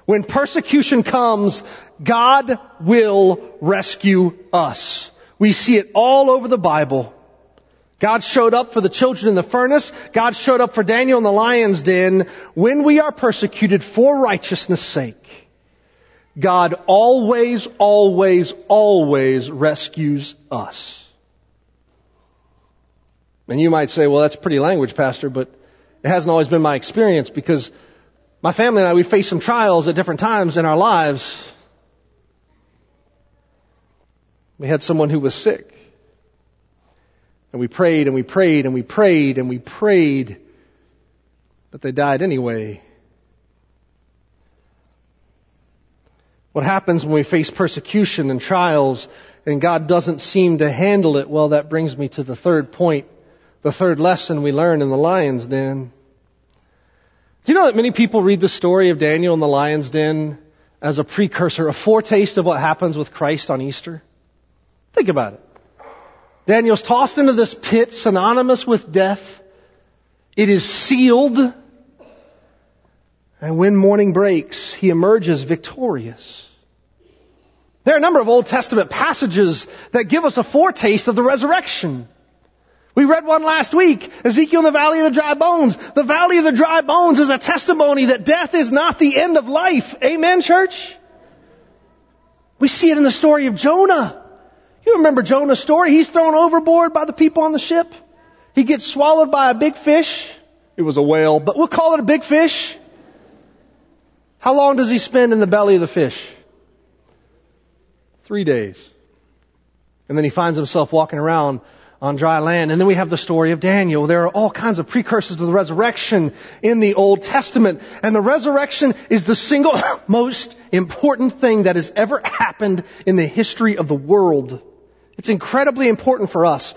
When 0.05 0.25
persecution 0.25 1.05
comes, 1.05 1.63
God 2.03 2.59
will 2.81 3.55
rescue 3.61 4.37
us. 4.53 5.13
We 5.39 5.53
see 5.53 5.77
it 5.77 5.93
all 5.95 6.29
over 6.29 6.49
the 6.49 6.59
Bible. 6.59 7.15
God 8.01 8.25
showed 8.25 8.53
up 8.53 8.73
for 8.73 8.81
the 8.81 8.89
children 8.89 9.29
in 9.29 9.35
the 9.37 9.45
furnace. 9.45 9.93
God 10.13 10.35
showed 10.35 10.61
up 10.61 10.75
for 10.75 10.83
Daniel 10.83 11.19
in 11.19 11.23
the 11.23 11.31
lion's 11.31 11.85
den. 11.85 12.27
When 12.55 12.83
we 12.83 12.99
are 12.99 13.13
persecuted 13.13 13.85
for 13.85 14.19
righteousness 14.19 14.81
sake, 14.81 15.48
God 16.39 16.75
always, 16.87 17.67
always, 17.79 18.53
always 18.69 19.51
rescues 19.51 20.35
us. 20.51 21.05
And 23.49 23.61
you 23.61 23.71
might 23.71 23.91
say, 23.91 24.07
well, 24.07 24.23
that's 24.23 24.37
pretty 24.37 24.59
language, 24.59 24.95
Pastor, 24.95 25.31
but 25.31 25.49
it 26.03 26.09
hasn't 26.09 26.31
always 26.31 26.49
been 26.49 26.63
my 26.63 26.75
experience 26.75 27.31
because 27.31 27.71
my 28.43 28.53
family 28.53 28.83
and 28.83 28.89
I, 28.89 28.95
we 28.95 29.03
faced 29.03 29.31
some 29.31 29.41
trials 29.41 29.89
at 29.89 29.95
different 29.95 30.21
times 30.21 30.57
in 30.57 30.67
our 30.67 30.77
lives. 30.77 31.53
We 34.59 34.69
had 34.69 34.83
someone 34.83 35.09
who 35.09 35.19
was 35.19 35.35
sick. 35.35 35.75
And 37.53 37.61
we 37.61 37.69
prayed 37.69 38.07
and 38.07 38.15
we 38.15 38.23
prayed 38.23 38.67
and 38.67 38.75
we 38.75 38.83
prayed 38.83 39.39
and 39.39 39.49
we 39.49 39.59
prayed, 39.59 40.41
but 41.71 41.81
they 41.81 41.93
died 41.93 42.21
anyway. 42.21 42.83
What 46.59 46.67
happens 46.67 47.05
when 47.05 47.15
we 47.15 47.23
face 47.23 47.51
persecution 47.51 48.33
and 48.33 48.41
trials 48.41 49.07
and 49.47 49.61
God 49.61 49.87
doesn't 49.87 50.19
seem 50.19 50.59
to 50.59 50.69
handle 50.69 51.17
it? 51.17 51.31
Well, 51.31 51.51
that 51.51 51.69
brings 51.69 51.97
me 51.97 52.09
to 52.09 52.25
the 52.25 52.35
third 52.35 52.73
point, 52.73 53.07
the 53.63 53.71
third 53.71 54.01
lesson 54.01 54.43
we 54.43 54.51
learn 54.51 54.83
in 54.83 54.89
the 54.89 54.97
lion's 54.97 55.47
den. 55.47 55.93
Do 57.45 57.53
you 57.53 57.57
know 57.57 57.67
that 57.67 57.77
many 57.77 57.93
people 57.93 58.25
read 58.25 58.41
the 58.41 58.49
story 58.49 58.91
of 58.91 58.99
Daniel 58.99 59.35
in 59.35 59.39
the 59.39 59.47
lion's 59.47 59.91
den 59.91 60.37
as 60.83 60.99
a 60.99 61.05
precursor, 61.05 61.69
a 61.69 61.73
foretaste 61.73 62.39
of 62.39 62.45
what 62.45 62.59
happens 62.59 62.99
with 62.99 63.13
Christ 63.13 63.53
on 63.53 63.63
Easter? 63.63 64.03
Think 64.95 65.11
about 65.11 65.35
it. 65.35 65.41
Daniel's 66.47 66.83
tossed 66.83 67.19
into 67.19 67.35
this 67.35 67.55
pit 67.55 67.93
synonymous 67.93 68.67
with 68.67 68.91
death. 68.91 69.41
It 70.35 70.49
is 70.49 70.69
sealed. 70.69 71.39
And 73.41 73.59
when 73.59 73.77
morning 73.77 74.13
breaks, 74.13 74.75
he 74.75 74.91
emerges 74.91 75.43
victorious. 75.43 76.47
There 77.89 77.95
are 77.95 77.97
a 77.97 78.03
number 78.03 78.21
of 78.21 78.29
Old 78.29 78.45
Testament 78.45 78.91
passages 78.91 79.67
that 79.93 80.09
give 80.09 80.27
us 80.27 80.37
a 80.37 80.43
foretaste 80.43 81.09
of 81.09 81.17
the 81.17 81.23
resurrection. 81.23 82.07
We 82.95 83.07
read 83.07 83.25
one 83.25 83.43
last 83.43 83.73
week, 83.73 84.13
Ezekiel 84.27 84.61
in 84.61 84.65
the 84.67 84.71
Valley 84.73 84.99
of 84.99 85.05
the 85.05 85.19
Dry 85.19 85.33
Bones. 85.33 85.75
The 85.95 86.03
Valley 86.03 86.37
of 86.37 86.45
the 86.45 86.53
Dry 86.53 86.83
Bones 86.83 87.19
is 87.19 87.31
a 87.31 87.39
testimony 87.39 88.05
that 88.05 88.27
death 88.27 88.55
is 88.55 88.71
not 88.71 88.99
the 88.99 89.19
end 89.19 89.39
of 89.39 89.49
life. 89.49 89.95
Amen, 90.05 90.43
church? 90.43 90.95
We 92.59 92.69
see 92.69 92.91
it 92.91 92.99
in 92.99 93.05
the 93.05 93.11
story 93.11 93.47
of 93.47 93.55
Jonah. 93.55 94.23
You 94.87 94.97
remember 94.97 95.23
Jonah's 95.23 95.59
story? 95.59 95.91
He's 95.91 96.11
thrown 96.11 96.35
overboard 96.35 96.93
by 96.93 97.07
the 97.07 97.15
people 97.15 97.45
on 97.45 97.53
the 97.53 97.59
ship. 97.59 97.91
He 98.55 98.65
gets 98.65 98.85
swallowed 98.85 99.31
by 99.31 99.49
a 99.49 99.55
big 99.55 99.77
fish. 99.77 100.31
It 100.77 100.83
was 100.83 100.99
a 100.99 101.03
whale, 101.03 101.41
but 101.41 101.57
we'll 101.57 101.69
call 101.69 101.95
it 101.95 102.01
a 102.01 102.05
big 102.05 102.23
fish. 102.23 102.77
How 104.41 104.53
long 104.53 104.77
does 104.77 104.91
he 104.91 104.99
spend 104.99 105.33
in 105.33 105.41
the 105.41 105.47
belly 105.47 105.77
of 105.77 105.81
the 105.81 105.87
fish? 105.87 106.35
Three 108.29 108.45
days. 108.45 108.91
And 110.07 110.19
then 110.19 110.23
he 110.23 110.29
finds 110.29 110.59
himself 110.59 110.93
walking 110.93 111.19
around 111.19 111.63
on 112.03 112.17
dry 112.17 112.41
land. 112.41 112.71
And 112.71 112.79
then 112.79 112.87
we 112.87 112.97
have 112.97 113.09
the 113.09 113.17
story 113.17 113.53
of 113.53 113.61
Daniel. 113.61 114.07
There 114.07 114.25
are 114.25 114.29
all 114.29 114.51
kinds 114.51 114.79
of 114.79 114.87
precursors 114.87 115.39
to 115.39 115.47
the 115.47 115.51
resurrection 115.51 116.35
in 116.61 116.79
the 116.81 116.93
Old 116.93 117.23
Testament. 117.23 117.81
And 118.03 118.15
the 118.15 118.21
resurrection 118.21 118.93
is 119.09 119.25
the 119.25 119.35
single 119.35 119.81
most 120.07 120.55
important 120.73 121.41
thing 121.41 121.63
that 121.63 121.77
has 121.77 121.91
ever 121.97 122.21
happened 122.23 122.85
in 123.07 123.17
the 123.17 123.27
history 123.27 123.79
of 123.79 123.89
the 123.89 123.95
world. 123.95 124.61
It's 125.17 125.31
incredibly 125.31 125.89
important 125.89 126.29
for 126.29 126.45
us. 126.45 126.75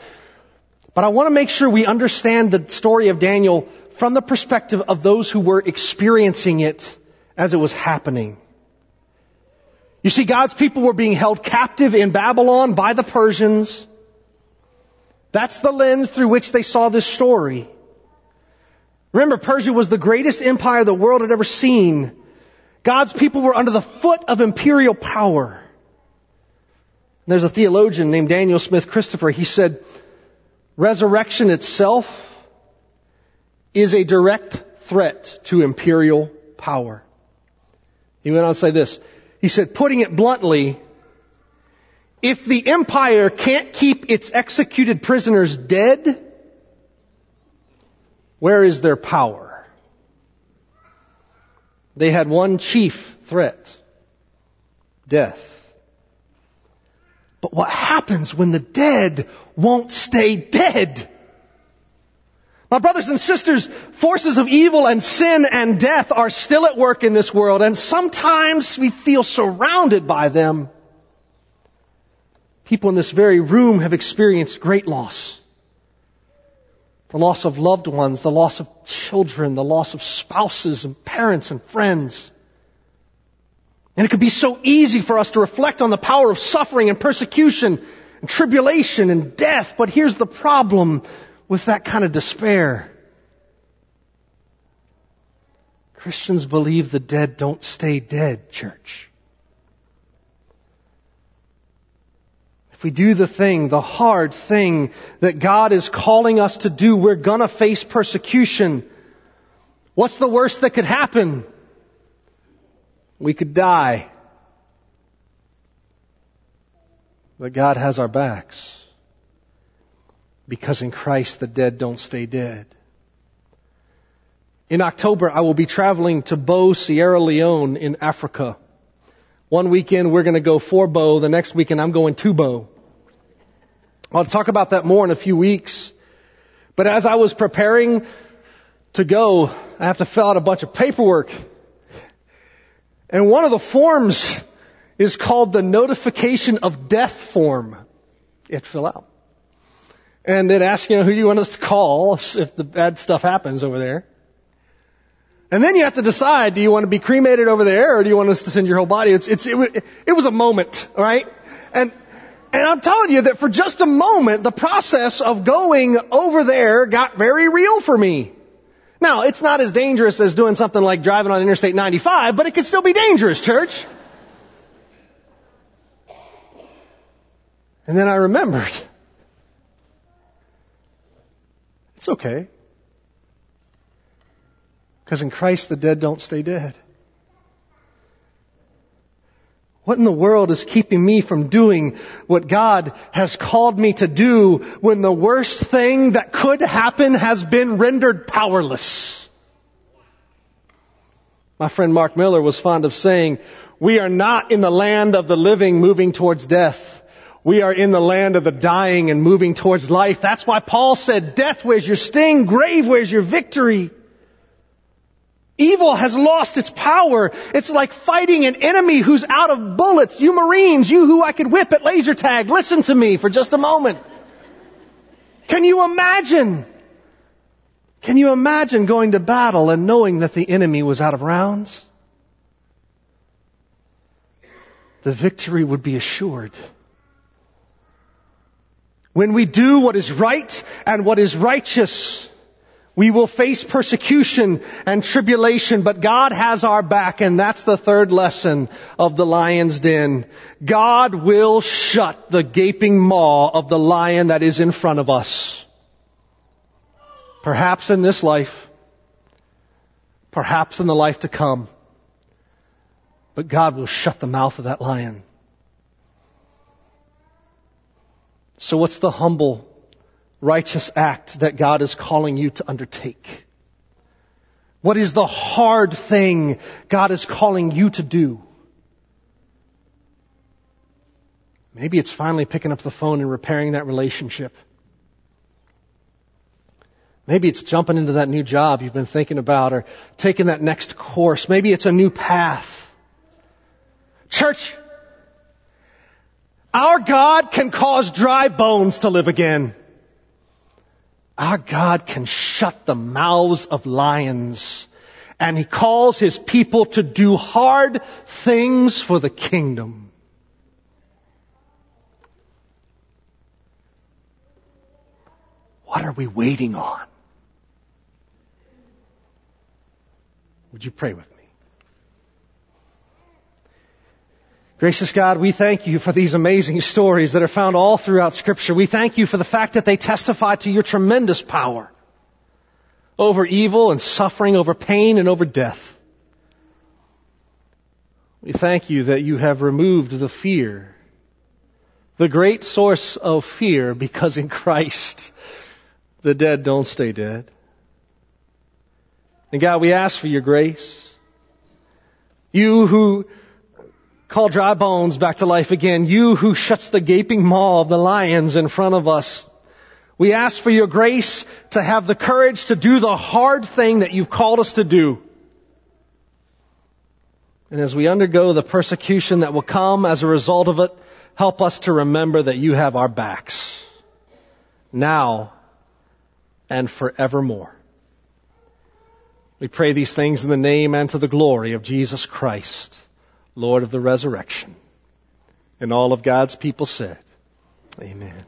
But 0.94 1.04
I 1.04 1.10
want 1.10 1.28
to 1.28 1.32
make 1.32 1.50
sure 1.50 1.70
we 1.70 1.86
understand 1.86 2.52
the 2.52 2.70
story 2.70 3.10
of 3.10 3.20
Daniel 3.20 3.68
from 3.98 4.14
the 4.14 4.22
perspective 4.22 4.84
of 4.88 5.04
those 5.04 5.30
who 5.30 5.42
were 5.42 5.60
experiencing 5.60 6.62
it 6.62 6.98
as 7.36 7.54
it 7.54 7.58
was 7.58 7.74
happening. 7.74 8.38
You 10.04 10.10
see, 10.10 10.24
God's 10.26 10.54
people 10.54 10.82
were 10.82 10.94
being 10.94 11.14
held 11.14 11.44
captive 11.44 11.94
in 11.94 12.12
Babylon 12.12 12.74
by 12.74 12.94
the 12.94 13.04
Persians. 13.04 13.86
That's 15.32 15.60
the 15.60 15.72
lens 15.72 16.10
through 16.10 16.30
which 16.30 16.52
they 16.52 16.64
saw 16.64 16.90
this 16.90 17.06
story. 17.06 17.70
Remember, 19.14 19.38
Persia 19.38 19.74
was 19.74 19.90
the 19.90 19.98
greatest 19.98 20.42
empire 20.42 20.84
the 20.84 20.94
world 20.94 21.22
had 21.22 21.32
ever 21.32 21.44
seen. 21.44 22.16
God's 22.84 23.14
people 23.14 23.42
were 23.42 23.56
under 23.56 23.72
the 23.72 23.82
foot 23.82 24.24
of 24.28 24.42
imperial 24.42 24.96
power. 24.96 25.62
There's 27.28 27.44
a 27.44 27.50
theologian 27.50 28.10
named 28.10 28.30
Daniel 28.30 28.60
Smith 28.60 28.90
Christopher. 28.90 29.30
He 29.30 29.44
said, 29.44 29.84
resurrection 30.76 31.52
itself 31.52 32.28
is 33.74 33.94
a 33.94 34.04
direct 34.04 34.64
threat 34.80 35.40
to 35.44 35.62
imperial 35.62 36.28
power. 36.58 37.04
He 38.24 38.32
went 38.32 38.44
on 38.44 38.54
to 38.54 38.60
say 38.60 38.72
this. 38.72 39.00
He 39.42 39.48
said, 39.48 39.74
putting 39.74 40.02
it 40.02 40.16
bluntly, 40.16 40.80
if 42.22 42.46
the 42.46 42.68
empire 42.68 43.32
can't 43.32 43.74
keep 43.74 44.12
its 44.12 44.30
executed 44.32 45.02
prisoners 45.02 45.58
dead, 45.58 46.22
where 48.38 48.64
is 48.64 48.82
their 48.82 48.96
power? 48.96 49.68
They 51.98 52.12
had 52.12 52.28
one 52.28 52.60
chief 52.60 53.18
threat. 53.26 53.76
Death. 55.08 55.48
But 57.42 57.54
what 57.54 57.70
happens 57.70 58.36
when 58.36 58.52
the 58.52 58.60
dead 58.60 59.28
won't 59.56 59.92
stay 59.92 60.36
dead? 60.36 61.10
My 62.72 62.80
brothers 62.80 63.10
and 63.10 63.20
sisters, 63.20 63.68
forces 63.68 64.38
of 64.38 64.48
evil 64.48 64.88
and 64.88 65.04
sin 65.04 65.46
and 65.46 65.78
death 65.78 66.14
are 66.14 66.30
still 66.30 66.66
at 66.66 66.78
work 66.78 67.04
in 67.04 67.12
this 67.12 67.34
world, 67.34 67.62
and 67.62 67.78
sometimes 67.78 68.78
we 68.78 68.90
feel 68.90 69.24
surrounded 69.24 70.08
by 70.08 70.30
them. 70.30 70.70
People 72.64 72.88
in 72.88 72.96
this 72.96 73.12
very 73.12 73.42
room 73.42 73.80
have 73.80 73.92
experienced 73.92 74.62
great 74.62 74.88
loss. 74.88 75.38
The 77.10 77.18
loss 77.18 77.44
of 77.44 77.58
loved 77.58 77.88
ones, 77.88 78.22
the 78.22 78.32
loss 78.32 78.62
of 78.62 78.70
children, 78.86 79.56
the 79.56 79.66
loss 79.66 79.94
of 79.94 80.02
spouses 80.02 80.86
and 80.86 80.96
parents 81.04 81.52
and 81.52 81.62
friends. 81.62 82.32
And 83.98 84.06
it 84.06 84.10
could 84.10 84.22
be 84.22 84.30
so 84.30 84.58
easy 84.64 85.02
for 85.02 85.18
us 85.18 85.32
to 85.32 85.42
reflect 85.42 85.82
on 85.82 85.90
the 85.90 85.98
power 85.98 86.32
of 86.32 86.40
suffering 86.40 86.90
and 86.90 86.98
persecution 86.98 87.86
and 88.22 88.30
tribulation 88.30 89.10
and 89.10 89.36
death, 89.36 89.76
but 89.78 89.90
here's 89.90 90.16
the 90.16 90.26
problem 90.26 91.02
with 91.52 91.66
that 91.66 91.84
kind 91.84 92.06
of 92.06 92.14
despair. 92.14 92.90
Christians 95.96 96.46
believe 96.46 96.92
the 96.92 97.00
dead 97.02 97.36
don't 97.36 97.62
stay 97.62 98.00
dead, 98.00 98.52
church. 98.52 99.10
If 102.72 102.86
we 102.86 102.90
do 102.90 103.14
the 103.16 103.28
thing, 103.28 103.68
the 103.68 103.82
hard 103.82 104.34
thing 104.34 104.94
that 105.20 105.40
God 105.40 105.74
is 105.74 105.90
calling 105.90 106.40
us 106.40 106.60
to 106.60 106.70
do, 106.70 106.96
we're 106.96 107.18
gonna 107.18 107.50
face 107.50 107.84
persecution. 107.84 108.90
What's 109.94 110.16
the 110.16 110.30
worst 110.30 110.62
that 110.62 110.70
could 110.70 110.86
happen? 110.86 111.44
We 113.20 113.34
could 113.34 113.54
die. 113.54 114.10
But 117.38 117.52
God 117.52 117.76
has 117.76 118.00
our 118.00 118.08
backs. 118.08 118.81
Because 120.52 120.82
in 120.82 120.92
Christ 120.92 121.40
the 121.40 121.48
dead 121.48 121.78
don't 121.78 121.98
stay 121.98 122.26
dead. 122.26 122.66
In 124.70 124.82
October, 124.82 125.32
I 125.32 125.40
will 125.40 125.54
be 125.54 125.66
traveling 125.66 126.24
to 126.24 126.36
Bo, 126.36 126.74
Sierra 126.74 127.22
Leone 127.22 127.78
in 127.78 127.96
Africa. 128.02 128.58
One 129.48 129.70
weekend 129.70 130.12
we're 130.12 130.24
going 130.24 130.34
to 130.34 130.42
go 130.42 130.60
for 130.60 130.88
Bo. 130.88 131.22
The 131.22 131.30
next 131.30 131.56
weekend 131.56 131.80
I'm 131.80 131.92
going 131.92 132.16
to 132.16 132.34
Bo. 132.34 132.68
I'll 134.12 134.26
talk 134.26 134.50
about 134.50 134.72
that 134.72 134.84
more 134.84 135.06
in 135.06 135.12
a 135.12 135.16
few 135.16 135.38
weeks. 135.38 135.94
But 136.76 136.86
as 136.86 137.06
I 137.06 137.16
was 137.16 137.34
preparing 137.34 138.06
to 138.92 139.06
go, 139.06 139.46
I 139.80 139.86
have 139.86 140.00
to 140.00 140.06
fill 140.06 140.28
out 140.28 140.36
a 140.36 140.42
bunch 140.42 140.64
of 140.64 140.74
paperwork. 140.74 141.32
And 143.10 143.30
one 143.30 143.46
of 143.46 143.52
the 143.52 143.60
forms 143.60 144.44
is 144.98 145.16
called 145.16 145.54
the 145.54 145.64
notification 145.64 146.58
of 146.58 146.90
death 146.90 147.14
form. 147.14 147.78
To 148.50 148.60
fill 148.60 148.86
out. 148.86 149.11
And 150.24 150.52
it 150.52 150.62
asks, 150.62 150.90
you 150.90 150.98
know, 150.98 151.04
who 151.04 151.12
do 151.12 151.18
you 151.18 151.26
want 151.26 151.40
us 151.40 151.50
to 151.50 151.58
call 151.58 152.14
if 152.14 152.56
the 152.56 152.64
bad 152.64 153.00
stuff 153.00 153.24
happens 153.24 153.64
over 153.64 153.80
there? 153.80 154.06
And 155.50 155.62
then 155.64 155.76
you 155.76 155.84
have 155.84 155.96
to 155.96 156.02
decide, 156.02 156.54
do 156.54 156.62
you 156.62 156.72
want 156.72 156.84
to 156.84 156.88
be 156.88 157.00
cremated 157.00 157.48
over 157.48 157.64
there 157.66 157.98
or 157.98 158.04
do 158.04 158.10
you 158.10 158.16
want 158.16 158.30
us 158.30 158.44
to 158.44 158.52
send 158.52 158.68
your 158.68 158.78
whole 158.78 158.86
body? 158.86 159.12
It's, 159.12 159.28
it's, 159.28 159.46
it, 159.46 159.84
it 160.06 160.12
was 160.14 160.26
a 160.26 160.32
moment, 160.32 160.88
right? 160.98 161.28
And, 161.74 161.92
and 162.54 162.64
I'm 162.64 162.80
telling 162.80 163.12
you 163.12 163.24
that 163.24 163.38
for 163.38 163.50
just 163.50 163.82
a 163.82 163.86
moment, 163.86 164.44
the 164.44 164.52
process 164.52 165.20
of 165.20 165.44
going 165.44 165.98
over 166.12 166.46
there 166.46 166.86
got 166.86 167.18
very 167.18 167.50
real 167.50 167.82
for 167.82 167.98
me. 167.98 168.32
Now, 169.02 169.24
it's 169.24 169.42
not 169.42 169.60
as 169.60 169.72
dangerous 169.72 170.20
as 170.20 170.36
doing 170.36 170.56
something 170.56 170.82
like 170.82 171.02
driving 171.02 171.32
on 171.32 171.42
Interstate 171.42 171.76
95, 171.76 172.36
but 172.36 172.46
it 172.46 172.54
could 172.54 172.66
still 172.66 172.84
be 172.84 172.94
dangerous, 172.94 173.42
church. 173.42 173.86
And 177.88 177.98
then 177.98 178.08
I 178.08 178.16
remembered. 178.16 178.72
It's 182.02 182.10
okay. 182.10 182.48
Because 185.06 185.22
in 185.22 185.30
Christ 185.30 185.70
the 185.70 185.76
dead 185.76 186.00
don't 186.00 186.20
stay 186.20 186.42
dead. 186.42 186.74
What 189.84 190.00
in 190.00 190.04
the 190.04 190.12
world 190.12 190.50
is 190.50 190.64
keeping 190.64 191.06
me 191.06 191.22
from 191.22 191.50
doing 191.50 191.98
what 192.26 192.48
God 192.48 192.94
has 193.12 193.36
called 193.36 193.78
me 193.78 193.94
to 193.94 194.08
do 194.08 194.58
when 194.82 195.04
the 195.04 195.12
worst 195.12 195.60
thing 195.60 196.14
that 196.14 196.34
could 196.34 196.62
happen 196.62 197.14
has 197.14 197.44
been 197.44 197.78
rendered 197.78 198.26
powerless? 198.26 199.30
My 201.60 201.68
friend 201.68 201.94
Mark 201.94 202.18
Miller 202.18 202.42
was 202.42 202.60
fond 202.60 202.86
of 202.86 202.96
saying, 202.96 203.38
we 203.80 204.00
are 204.00 204.10
not 204.10 204.52
in 204.52 204.62
the 204.62 204.72
land 204.72 205.16
of 205.16 205.28
the 205.28 205.38
living 205.38 205.80
moving 205.80 206.14
towards 206.14 206.48
death. 206.48 207.01
We 207.44 207.64
are 207.64 207.74
in 207.74 207.92
the 207.92 208.00
land 208.00 208.36
of 208.36 208.44
the 208.44 208.52
dying 208.52 209.10
and 209.10 209.24
moving 209.24 209.56
towards 209.56 209.90
life. 209.90 210.22
That's 210.22 210.46
why 210.46 210.60
Paul 210.60 210.96
said, 210.96 211.34
death, 211.34 211.66
where's 211.66 211.88
your 211.88 211.98
sting? 211.98 212.46
Grave, 212.46 212.88
where's 212.88 213.12
your 213.12 213.24
victory? 213.24 213.90
Evil 215.58 215.96
has 215.96 216.16
lost 216.16 216.58
its 216.58 216.70
power. 216.70 217.32
It's 217.54 217.70
like 217.70 217.94
fighting 217.94 218.46
an 218.46 218.58
enemy 218.58 219.00
who's 219.00 219.24
out 219.24 219.50
of 219.50 219.78
bullets. 219.78 220.20
You 220.20 220.34
Marines, 220.34 220.90
you 220.90 221.06
who 221.06 221.24
I 221.24 221.32
could 221.32 221.52
whip 221.52 221.72
at 221.74 221.84
laser 221.84 222.14
tag, 222.14 222.50
listen 222.50 222.84
to 222.84 222.96
me 222.96 223.18
for 223.18 223.30
just 223.30 223.54
a 223.54 223.58
moment. 223.58 224.00
Can 225.48 225.64
you 225.64 225.84
imagine? 225.84 226.66
Can 228.02 228.18
you 228.18 228.32
imagine 228.32 228.86
going 228.86 229.12
to 229.12 229.20
battle 229.20 229.70
and 229.70 229.86
knowing 229.86 230.20
that 230.20 230.34
the 230.34 230.48
enemy 230.48 230.84
was 230.84 231.02
out 231.02 231.14
of 231.14 231.22
rounds? 231.22 231.86
The 235.04 235.12
victory 235.12 235.64
would 235.64 235.82
be 235.82 235.96
assured. 235.96 236.58
When 239.14 239.34
we 239.34 239.46
do 239.46 239.80
what 239.80 239.96
is 239.96 240.12
right 240.12 240.64
and 240.86 241.06
what 241.06 241.20
is 241.20 241.36
righteous, 241.36 242.30
we 242.96 243.10
will 243.10 243.28
face 243.28 243.64
persecution 243.64 244.62
and 244.86 245.04
tribulation, 245.04 245.82
but 245.82 246.02
God 246.02 246.34
has 246.34 246.64
our 246.64 246.82
back, 246.82 247.22
and 247.22 247.40
that's 247.40 247.64
the 247.64 247.78
third 247.78 248.12
lesson 248.12 248.70
of 249.00 249.16
the 249.16 249.26
lion's 249.26 249.80
den. 249.80 250.26
God 250.64 251.16
will 251.16 251.62
shut 251.62 252.30
the 252.30 252.44
gaping 252.44 253.00
maw 253.00 253.50
of 253.50 253.70
the 253.70 253.80
lion 253.80 254.28
that 254.28 254.44
is 254.44 254.60
in 254.60 254.72
front 254.72 255.00
of 255.00 255.10
us. 255.10 255.66
Perhaps 257.44 257.90
in 257.90 258.02
this 258.02 258.24
life, 258.24 258.70
perhaps 260.30 260.80
in 260.80 260.88
the 260.88 260.96
life 260.96 261.20
to 261.20 261.28
come, 261.28 261.68
but 263.36 263.48
God 263.48 263.76
will 263.76 263.88
shut 263.88 264.20
the 264.20 264.28
mouth 264.28 264.60
of 264.60 264.66
that 264.66 264.82
lion. 264.82 265.24
So 268.62 268.78
what's 268.78 269.00
the 269.00 269.10
humble 269.10 269.68
righteous 270.40 270.92
act 270.96 271.40
that 271.40 271.56
God 271.56 271.82
is 271.82 271.96
calling 271.96 272.38
you 272.38 272.52
to 272.52 272.70
undertake? 272.70 273.48
What 274.82 274.98
is 274.98 275.14
the 275.14 275.26
hard 275.26 275.92
thing 275.92 276.60
God 276.88 277.10
is 277.10 277.26
calling 277.26 277.72
you 277.72 277.90
to 277.90 278.04
do? 278.04 278.40
Maybe 281.74 281.98
it's 281.98 282.12
finally 282.12 282.46
picking 282.46 282.72
up 282.72 282.84
the 282.84 282.92
phone 282.92 283.20
and 283.20 283.32
repairing 283.32 283.72
that 283.72 283.88
relationship. 283.88 284.56
Maybe 287.26 287.50
it's 287.50 287.64
jumping 287.64 287.98
into 287.98 288.14
that 288.14 288.30
new 288.30 288.44
job 288.44 288.84
you've 288.84 288.94
been 288.94 289.08
thinking 289.08 289.40
about 289.40 289.74
or 289.74 289.86
taking 290.18 290.46
that 290.46 290.62
next 290.62 290.96
course. 290.96 291.50
Maybe 291.50 291.74
it's 291.74 291.88
a 291.88 291.92
new 291.92 292.12
path. 292.12 292.94
Church, 294.30 294.76
our 296.74 297.00
God 297.00 297.52
can 297.52 297.72
cause 297.72 298.12
dry 298.12 298.48
bones 298.48 299.00
to 299.00 299.10
live 299.10 299.28
again. 299.28 299.76
Our 301.38 301.58
God 301.58 302.06
can 302.06 302.26
shut 302.26 302.86
the 302.86 302.96
mouths 302.96 303.66
of 303.66 303.86
lions 303.86 304.88
and 305.40 305.58
he 305.58 305.64
calls 305.64 306.20
his 306.20 306.38
people 306.38 306.86
to 306.86 307.02
do 307.02 307.36
hard 307.36 308.04
things 308.26 309.02
for 309.02 309.20
the 309.20 309.30
kingdom. 309.30 310.12
What 315.86 316.06
are 316.06 316.14
we 316.14 316.28
waiting 316.28 316.76
on? 316.76 317.02
Would 320.72 320.86
you 320.86 320.92
pray 320.92 321.14
with 321.14 321.30
me? 321.36 321.41
Gracious 324.82 325.12
God, 325.12 325.38
we 325.38 325.52
thank 325.52 325.86
you 325.86 326.00
for 326.00 326.12
these 326.12 326.34
amazing 326.34 326.82
stories 326.82 327.34
that 327.34 327.44
are 327.44 327.48
found 327.48 327.76
all 327.76 328.00
throughout 328.00 328.34
scripture. 328.34 328.74
We 328.74 328.88
thank 328.88 329.20
you 329.20 329.28
for 329.28 329.38
the 329.38 329.44
fact 329.44 329.74
that 329.74 329.86
they 329.86 329.96
testify 329.96 330.56
to 330.56 330.72
your 330.72 330.82
tremendous 330.82 331.40
power 331.40 331.92
over 333.16 333.46
evil 333.46 333.92
and 333.92 334.02
suffering, 334.02 334.56
over 334.56 334.74
pain 334.74 335.20
and 335.20 335.30
over 335.30 335.46
death. 335.46 336.00
We 338.42 338.54
thank 338.54 338.90
you 338.90 339.04
that 339.04 339.22
you 339.22 339.38
have 339.38 339.62
removed 339.62 340.18
the 340.18 340.28
fear, 340.28 340.96
the 342.18 342.28
great 342.28 342.64
source 342.64 343.18
of 343.18 343.46
fear, 343.46 343.94
because 343.94 344.38
in 344.38 344.50
Christ 344.50 345.32
the 346.24 346.34
dead 346.34 346.64
don't 346.64 346.88
stay 346.88 347.12
dead. 347.12 347.46
And 349.52 349.62
God, 349.62 349.80
we 349.80 349.94
ask 349.94 350.18
for 350.18 350.28
your 350.28 350.42
grace. 350.42 351.08
You 352.52 352.88
who 352.88 353.28
Call 354.32 354.48
dry 354.48 354.76
bones 354.76 355.18
back 355.18 355.40
to 355.40 355.46
life 355.46 355.72
again. 355.72 356.06
You 356.06 356.38
who 356.38 356.56
shuts 356.56 356.88
the 356.88 357.02
gaping 357.02 357.44
maw 357.44 357.82
of 357.82 357.90
the 357.90 357.98
lions 357.98 358.56
in 358.56 358.70
front 358.70 358.96
of 358.96 359.06
us. 359.06 359.46
We 360.18 360.32
ask 360.32 360.62
for 360.62 360.70
your 360.70 360.88
grace 360.88 361.46
to 361.72 361.82
have 361.82 362.08
the 362.08 362.16
courage 362.16 362.66
to 362.68 362.78
do 362.78 363.02
the 363.02 363.18
hard 363.18 363.66
thing 363.66 364.00
that 364.00 364.14
you've 364.14 364.30
called 364.30 364.62
us 364.62 364.74
to 364.74 364.86
do. 364.86 365.22
And 367.72 367.82
as 367.82 367.94
we 367.94 368.08
undergo 368.08 368.54
the 368.54 368.64
persecution 368.64 369.42
that 369.42 369.54
will 369.54 369.62
come 369.64 370.06
as 370.06 370.24
a 370.24 370.28
result 370.28 370.70
of 370.70 370.80
it, 370.80 370.92
help 371.36 371.62
us 371.62 371.80
to 371.80 371.92
remember 371.92 372.42
that 372.42 372.56
you 372.56 372.74
have 372.74 372.96
our 372.96 373.10
backs. 373.10 373.86
Now 374.94 375.52
and 376.70 376.90
forevermore. 376.90 377.76
We 379.60 379.68
pray 379.68 379.92
these 379.92 380.14
things 380.14 380.46
in 380.46 380.50
the 380.50 380.56
name 380.56 380.96
and 380.96 381.10
to 381.10 381.18
the 381.18 381.28
glory 381.28 381.74
of 381.74 381.84
Jesus 381.84 382.26
Christ. 382.26 383.01
Lord 383.56 383.84
of 383.84 383.92
the 383.92 384.00
resurrection. 384.00 384.76
And 385.80 385.92
all 385.92 386.14
of 386.14 386.24
God's 386.24 386.56
people 386.56 386.86
said, 386.86 387.18
Amen. 388.00 388.46